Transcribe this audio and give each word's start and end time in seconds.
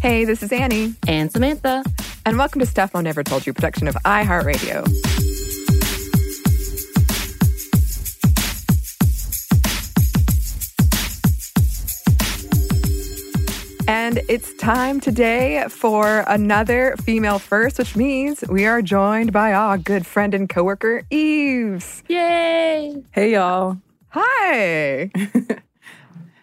Hey, 0.00 0.24
this 0.24 0.42
is 0.42 0.50
Annie. 0.50 0.94
And 1.06 1.30
Samantha. 1.30 1.84
And 2.24 2.38
welcome 2.38 2.58
to 2.60 2.64
Stuff 2.64 2.94
Mom 2.94 3.04
Never 3.04 3.22
Told 3.22 3.46
You, 3.46 3.52
production 3.52 3.86
of 3.86 3.94
iHeartRadio. 3.96 4.86
And 13.86 14.22
it's 14.26 14.54
time 14.54 15.00
today 15.00 15.66
for 15.68 16.24
another 16.26 16.96
female 17.04 17.38
first, 17.38 17.78
which 17.78 17.94
means 17.94 18.42
we 18.48 18.64
are 18.64 18.80
joined 18.80 19.34
by 19.34 19.52
our 19.52 19.76
good 19.76 20.06
friend 20.06 20.32
and 20.32 20.48
coworker, 20.48 21.02
Eves. 21.10 22.02
Yay! 22.08 23.02
Hey, 23.10 23.32
y'all. 23.32 23.76
Hi. 24.08 25.10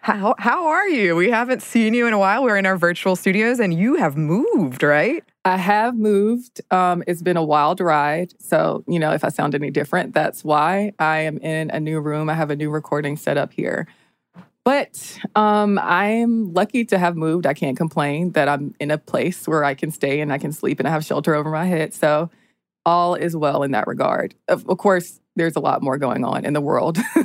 how, 0.01 0.35
how 0.39 0.67
are 0.67 0.87
you? 0.87 1.15
We 1.15 1.29
haven't 1.29 1.61
seen 1.61 1.93
you 1.93 2.07
in 2.07 2.13
a 2.13 2.19
while. 2.19 2.43
We're 2.43 2.57
in 2.57 2.65
our 2.65 2.77
virtual 2.77 3.15
studios 3.15 3.59
and 3.59 3.73
you 3.73 3.95
have 3.95 4.15
moved, 4.15 4.83
right? 4.83 5.23
I 5.43 5.57
have 5.57 5.95
moved. 5.95 6.61
Um, 6.71 7.03
it's 7.07 7.21
been 7.21 7.37
a 7.37 7.43
wild 7.43 7.79
ride. 7.79 8.33
So, 8.39 8.83
you 8.87 8.99
know, 8.99 9.11
if 9.11 9.23
I 9.23 9.29
sound 9.29 9.55
any 9.55 9.71
different, 9.71 10.13
that's 10.13 10.43
why 10.43 10.93
I 10.99 11.19
am 11.19 11.37
in 11.37 11.69
a 11.71 11.79
new 11.79 11.99
room. 11.99 12.29
I 12.29 12.33
have 12.33 12.49
a 12.49 12.55
new 12.55 12.69
recording 12.69 13.17
set 13.17 13.37
up 13.37 13.53
here. 13.53 13.87
But 14.63 15.17
um, 15.35 15.79
I'm 15.79 16.53
lucky 16.53 16.83
to 16.85 16.97
have 16.97 17.15
moved. 17.15 17.45
I 17.45 17.53
can't 17.53 17.77
complain 17.77 18.31
that 18.31 18.49
I'm 18.49 18.75
in 18.81 18.91
a 18.91 18.97
place 18.97 19.47
where 19.47 19.63
I 19.63 19.73
can 19.73 19.91
stay 19.91 20.19
and 20.19 20.33
I 20.33 20.37
can 20.37 20.51
sleep 20.51 20.79
and 20.79 20.87
I 20.87 20.91
have 20.91 21.05
shelter 21.05 21.33
over 21.35 21.49
my 21.49 21.65
head. 21.65 21.93
So 21.93 22.29
all 22.85 23.15
is 23.15 23.35
well 23.35 23.63
in 23.63 23.71
that 23.71 23.87
regard. 23.87 24.35
Of, 24.49 24.67
of 24.67 24.77
course, 24.77 25.21
there's 25.37 25.55
a 25.55 25.61
lot 25.61 25.81
more 25.81 25.97
going 25.97 26.25
on 26.25 26.43
in 26.43 26.51
the 26.51 26.59
world. 26.59 26.97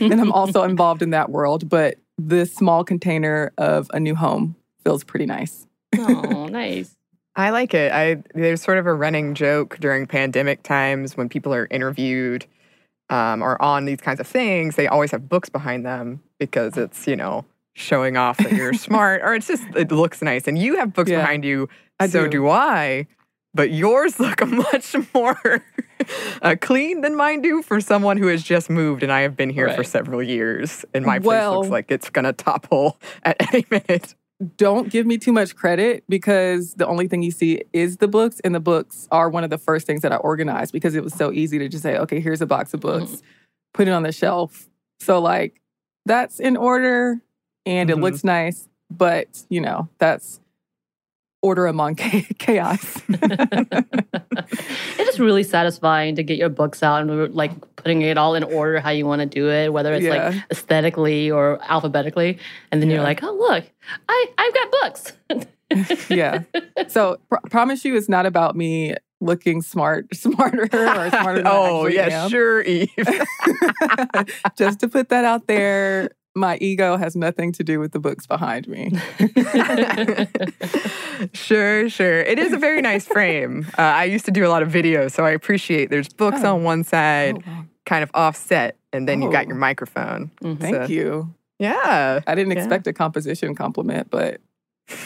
and 0.00 0.20
I'm 0.20 0.30
also 0.30 0.62
involved 0.62 1.02
in 1.02 1.10
that 1.10 1.30
world. 1.30 1.68
But 1.68 1.98
this 2.18 2.54
small 2.54 2.84
container 2.84 3.52
of 3.58 3.90
a 3.92 4.00
new 4.00 4.14
home 4.14 4.56
feels 4.84 5.04
pretty 5.04 5.26
nice. 5.26 5.66
oh, 5.98 6.46
nice. 6.50 6.96
I 7.34 7.50
like 7.50 7.74
it. 7.74 7.92
I 7.92 8.22
there's 8.34 8.62
sort 8.62 8.78
of 8.78 8.86
a 8.86 8.94
running 8.94 9.34
joke 9.34 9.78
during 9.78 10.06
pandemic 10.06 10.62
times 10.62 11.16
when 11.16 11.28
people 11.28 11.52
are 11.52 11.68
interviewed 11.70 12.46
um, 13.10 13.42
or 13.42 13.60
on 13.62 13.84
these 13.84 14.00
kinds 14.00 14.20
of 14.20 14.26
things, 14.26 14.76
they 14.76 14.88
always 14.88 15.10
have 15.10 15.28
books 15.28 15.48
behind 15.48 15.84
them 15.84 16.22
because 16.38 16.76
it's, 16.76 17.06
you 17.06 17.16
know, 17.16 17.44
showing 17.74 18.16
off 18.16 18.38
that 18.38 18.52
you're 18.52 18.72
smart 18.74 19.22
or 19.22 19.34
it's 19.34 19.46
just, 19.46 19.64
it 19.76 19.92
looks 19.92 20.22
nice. 20.22 20.48
And 20.48 20.58
you 20.58 20.76
have 20.76 20.92
books 20.92 21.10
yeah, 21.10 21.20
behind 21.20 21.44
you. 21.44 21.68
I 22.00 22.08
so 22.08 22.24
do. 22.24 22.30
do 22.30 22.48
I. 22.48 23.06
But 23.56 23.72
yours 23.72 24.20
look 24.20 24.46
much 24.46 24.94
more 25.14 25.64
uh, 26.42 26.56
clean 26.60 27.00
than 27.00 27.16
mine 27.16 27.42
do 27.42 27.62
for 27.62 27.80
someone 27.80 28.16
who 28.16 28.28
has 28.28 28.42
just 28.42 28.70
moved. 28.70 29.02
And 29.02 29.10
I 29.10 29.22
have 29.22 29.36
been 29.36 29.50
here 29.50 29.66
right. 29.66 29.76
for 29.76 29.84
several 29.84 30.22
years. 30.22 30.84
And 30.94 31.04
my 31.04 31.18
well, 31.18 31.54
place 31.54 31.58
looks 31.58 31.72
like 31.72 31.90
it's 31.90 32.10
going 32.10 32.26
to 32.26 32.32
topple 32.32 32.98
at 33.24 33.36
any 33.52 33.66
minute 33.70 34.14
don't 34.56 34.90
give 34.90 35.06
me 35.06 35.16
too 35.16 35.32
much 35.32 35.56
credit 35.56 36.04
because 36.08 36.74
the 36.74 36.86
only 36.86 37.08
thing 37.08 37.22
you 37.22 37.30
see 37.30 37.62
is 37.72 37.98
the 37.98 38.08
books, 38.08 38.40
and 38.40 38.54
the 38.54 38.60
books 38.60 39.08
are 39.10 39.30
one 39.30 39.44
of 39.44 39.50
the 39.50 39.58
first 39.58 39.86
things 39.86 40.02
that 40.02 40.12
I 40.12 40.16
organized 40.16 40.72
because 40.72 40.94
it 40.94 41.02
was 41.02 41.14
so 41.14 41.32
easy 41.32 41.58
to 41.58 41.68
just 41.68 41.82
say, 41.82 41.96
okay, 41.96 42.20
here's 42.20 42.42
a 42.42 42.46
box 42.46 42.74
of 42.74 42.80
books, 42.80 43.12
mm-hmm. 43.12 43.26
put 43.72 43.88
it 43.88 43.92
on 43.92 44.02
the 44.02 44.12
shelf. 44.12 44.68
So, 45.00 45.20
like, 45.20 45.60
that's 46.04 46.38
in 46.38 46.56
order 46.56 47.20
and 47.64 47.88
mm-hmm. 47.88 47.98
it 47.98 48.02
looks 48.02 48.24
nice, 48.24 48.68
but 48.90 49.44
you 49.48 49.60
know, 49.60 49.88
that's 49.98 50.40
order 51.42 51.66
among 51.66 51.94
chaos. 52.38 53.02
it 53.08 53.88
is 54.98 55.20
really 55.20 55.42
satisfying 55.42 56.14
to 56.16 56.22
get 56.22 56.38
your 56.38 56.48
books 56.48 56.82
out 56.82 57.02
and 57.02 57.34
like 57.34 57.52
putting 57.76 58.02
it 58.02 58.18
all 58.18 58.34
in 58.34 58.42
order 58.42 58.80
how 58.80 58.90
you 58.90 59.06
want 59.06 59.20
to 59.20 59.26
do 59.26 59.50
it, 59.50 59.72
whether 59.72 59.92
it's 59.92 60.04
yeah. 60.04 60.28
like 60.28 60.44
aesthetically 60.50 61.30
or 61.30 61.62
alphabetically. 61.62 62.38
And 62.72 62.82
then 62.82 62.88
yeah. 62.88 62.96
you're 62.96 63.04
like, 63.04 63.22
oh 63.22 63.34
look, 63.34 63.64
I 64.08 64.26
I've 64.38 64.54
got 64.54 64.70
books. 64.82 65.12
yeah. 66.08 66.42
So 66.88 67.18
pr- 67.28 67.48
promise 67.50 67.84
you, 67.84 67.96
it's 67.96 68.08
not 68.08 68.26
about 68.26 68.56
me 68.56 68.94
looking 69.20 69.62
smart, 69.62 70.14
smarter 70.14 70.62
or 70.72 71.10
smarter. 71.10 71.42
oh 71.44 71.86
yeah, 71.86 72.24
am. 72.24 72.30
sure, 72.30 72.62
Eve. 72.62 72.90
Just 74.56 74.80
to 74.80 74.88
put 74.88 75.08
that 75.08 75.24
out 75.24 75.46
there, 75.46 76.10
my 76.36 76.58
ego 76.60 76.96
has 76.96 77.16
nothing 77.16 77.50
to 77.52 77.64
do 77.64 77.80
with 77.80 77.92
the 77.92 77.98
books 77.98 78.26
behind 78.26 78.68
me. 78.68 78.92
sure, 81.32 81.88
sure. 81.88 82.20
It 82.20 82.38
is 82.38 82.52
a 82.52 82.58
very 82.58 82.82
nice 82.82 83.06
frame. 83.06 83.66
Uh, 83.78 83.82
I 83.82 84.04
used 84.04 84.26
to 84.26 84.30
do 84.30 84.46
a 84.46 84.50
lot 84.50 84.62
of 84.62 84.70
videos, 84.70 85.12
so 85.12 85.24
I 85.24 85.30
appreciate 85.30 85.88
there's 85.88 86.10
books 86.10 86.40
oh. 86.42 86.54
on 86.54 86.62
one 86.62 86.84
side, 86.84 87.38
oh, 87.38 87.50
wow. 87.50 87.64
kind 87.86 88.02
of 88.02 88.10
offset, 88.12 88.76
and 88.92 89.08
then 89.08 89.22
oh. 89.22 89.26
you 89.26 89.32
got 89.32 89.46
your 89.46 89.56
oh. 89.56 89.60
microphone. 89.60 90.30
Mm-hmm. 90.42 90.62
Thank 90.62 90.76
so, 90.76 90.84
you. 90.84 91.34
Yeah. 91.58 92.20
I 92.26 92.34
didn't 92.34 92.52
yeah. 92.52 92.58
expect 92.58 92.86
a 92.86 92.92
composition 92.92 93.54
compliment, 93.54 94.10
but 94.10 94.42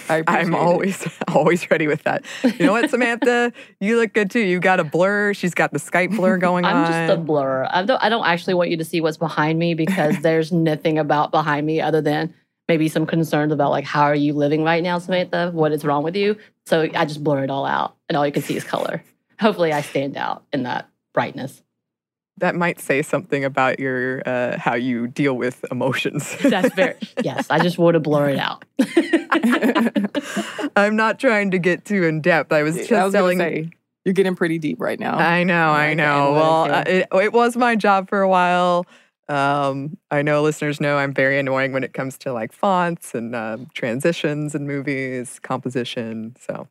I 0.08 0.22
am 0.28 0.54
always 0.54 1.02
it. 1.06 1.12
always 1.28 1.70
ready 1.70 1.86
with 1.86 2.02
that. 2.02 2.24
You 2.44 2.66
know 2.66 2.72
what, 2.72 2.90
Samantha? 2.90 3.52
you 3.80 3.98
look 3.98 4.12
good 4.12 4.30
too. 4.30 4.40
You've 4.40 4.62
got 4.62 4.80
a 4.80 4.84
blur. 4.84 5.34
She's 5.34 5.54
got 5.54 5.72
the 5.72 5.78
Skype 5.78 6.16
blur 6.16 6.36
going 6.38 6.64
I'm 6.64 6.76
on. 6.76 6.84
I'm 6.84 7.08
just 7.08 7.18
a 7.18 7.20
blur. 7.20 7.66
I 7.70 7.84
don't, 7.84 8.02
I 8.02 8.08
don't 8.08 8.26
actually 8.26 8.54
want 8.54 8.70
you 8.70 8.76
to 8.76 8.84
see 8.84 9.00
what's 9.00 9.16
behind 9.16 9.58
me 9.58 9.74
because 9.74 10.20
there's 10.20 10.52
nothing 10.52 10.98
about 10.98 11.30
behind 11.30 11.66
me 11.66 11.80
other 11.80 12.00
than 12.00 12.34
maybe 12.68 12.88
some 12.88 13.06
concerns 13.06 13.52
about 13.52 13.70
like 13.70 13.84
how 13.84 14.02
are 14.02 14.14
you 14.14 14.32
living 14.32 14.62
right 14.62 14.82
now, 14.82 14.98
Samantha? 14.98 15.50
What 15.52 15.72
is 15.72 15.84
wrong 15.84 16.02
with 16.02 16.16
you? 16.16 16.36
So 16.66 16.88
I 16.94 17.04
just 17.04 17.24
blur 17.24 17.44
it 17.44 17.50
all 17.50 17.66
out, 17.66 17.96
and 18.08 18.16
all 18.16 18.26
you 18.26 18.32
can 18.32 18.42
see 18.42 18.56
is 18.56 18.64
color. 18.64 19.02
Hopefully, 19.40 19.72
I 19.72 19.80
stand 19.80 20.16
out 20.16 20.44
in 20.52 20.64
that 20.64 20.88
brightness 21.14 21.62
that 22.40 22.56
might 22.56 22.80
say 22.80 23.02
something 23.02 23.44
about 23.44 23.78
your 23.78 24.22
uh, 24.26 24.58
how 24.58 24.74
you 24.74 25.06
deal 25.06 25.34
with 25.34 25.64
emotions. 25.70 26.36
That's 26.42 26.74
very 26.74 26.96
yes. 27.22 27.46
I 27.50 27.60
just 27.60 27.78
want 27.78 27.94
to 27.94 28.00
blur 28.00 28.30
it 28.30 28.38
out. 28.38 28.64
I'm 30.76 30.96
not 30.96 31.18
trying 31.18 31.52
to 31.52 31.58
get 31.58 31.84
too 31.84 32.04
in 32.04 32.20
depth. 32.20 32.52
I 32.52 32.62
was 32.62 32.76
just 32.76 32.92
I 32.92 33.04
was 33.04 33.14
telling. 33.14 33.38
Say, 33.38 33.70
you're 34.04 34.14
getting 34.14 34.34
pretty 34.34 34.58
deep 34.58 34.80
right 34.80 34.98
now. 34.98 35.16
I 35.16 35.44
know. 35.44 35.70
I 35.70 35.92
know. 35.94 36.32
Well, 36.32 36.72
uh, 36.72 36.84
it, 36.86 37.08
it, 37.12 37.32
was 37.34 37.54
my 37.54 37.76
job 37.76 38.08
for 38.08 38.22
a 38.22 38.28
while. 38.28 38.86
Um, 39.28 39.98
I 40.10 40.22
know 40.22 40.42
listeners 40.42 40.80
know 40.80 40.96
I'm 40.96 41.12
very 41.12 41.38
annoying 41.38 41.72
when 41.72 41.84
it 41.84 41.92
comes 41.92 42.16
to 42.18 42.32
like 42.32 42.52
fonts 42.52 43.14
and 43.14 43.36
um, 43.36 43.68
transitions 43.74 44.54
and 44.54 44.66
movies, 44.66 45.38
composition. 45.38 46.34
So 46.40 46.66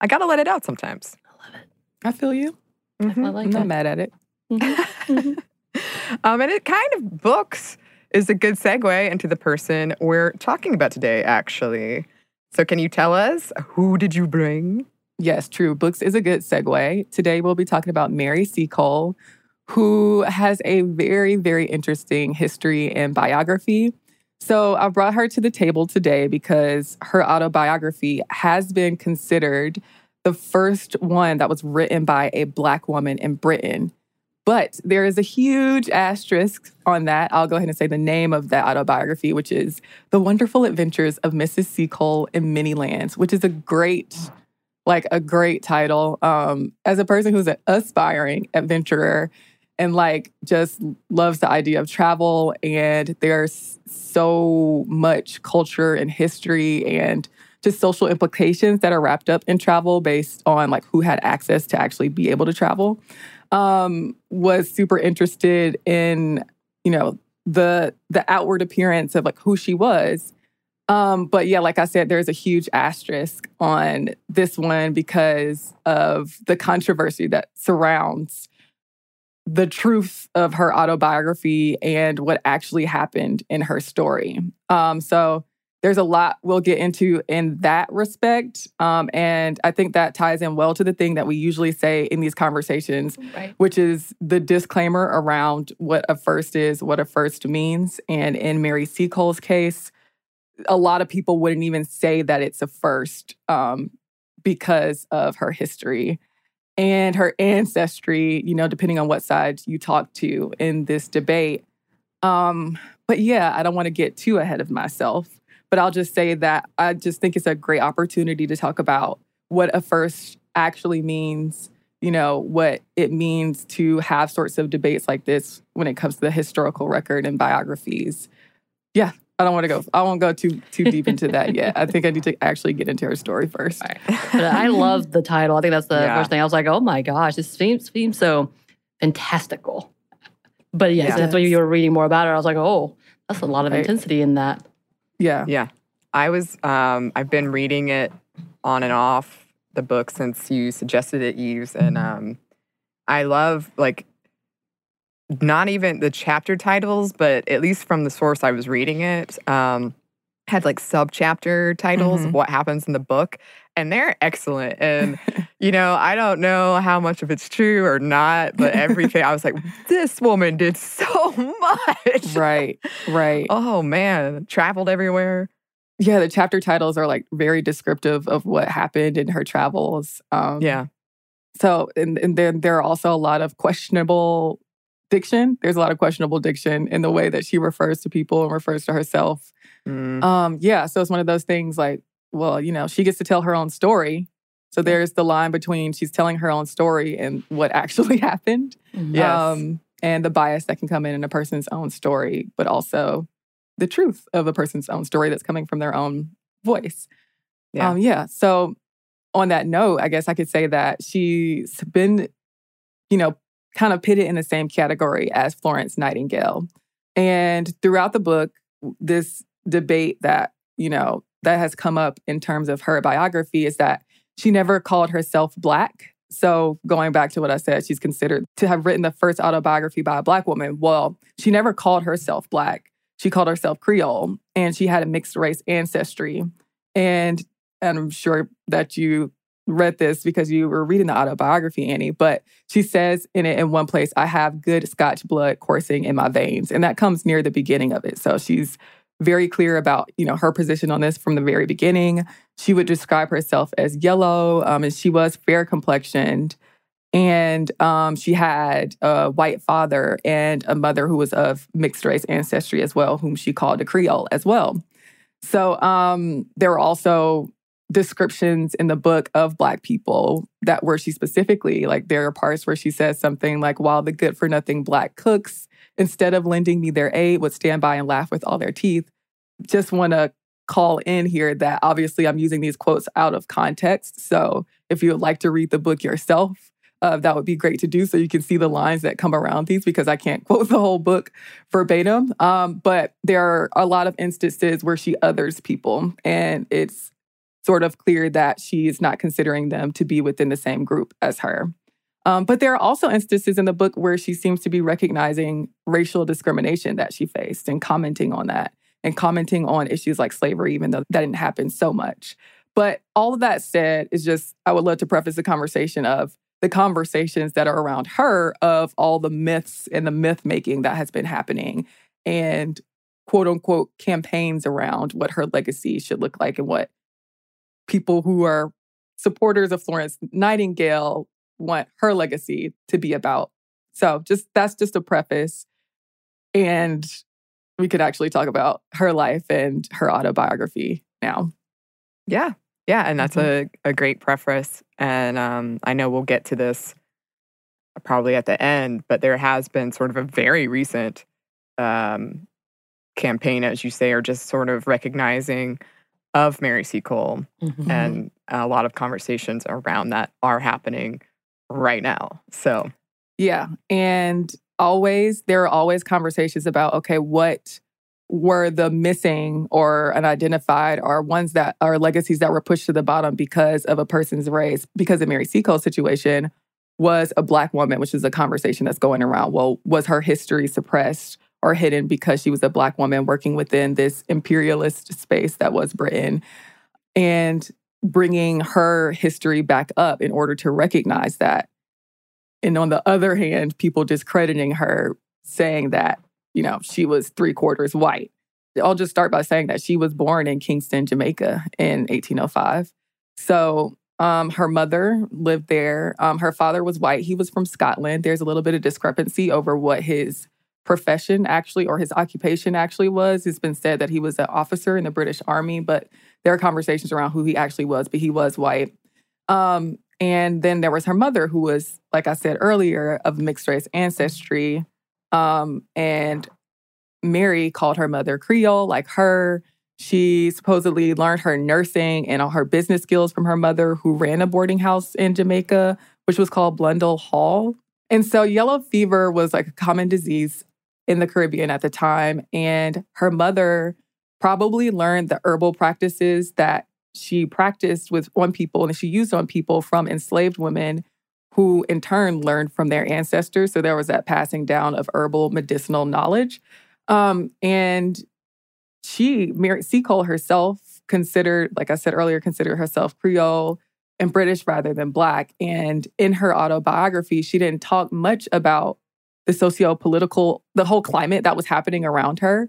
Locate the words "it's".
102.42-102.60, 117.36-117.46, 167.30-167.48, 191.00-191.10, 296.70-297.10, 413.46-413.58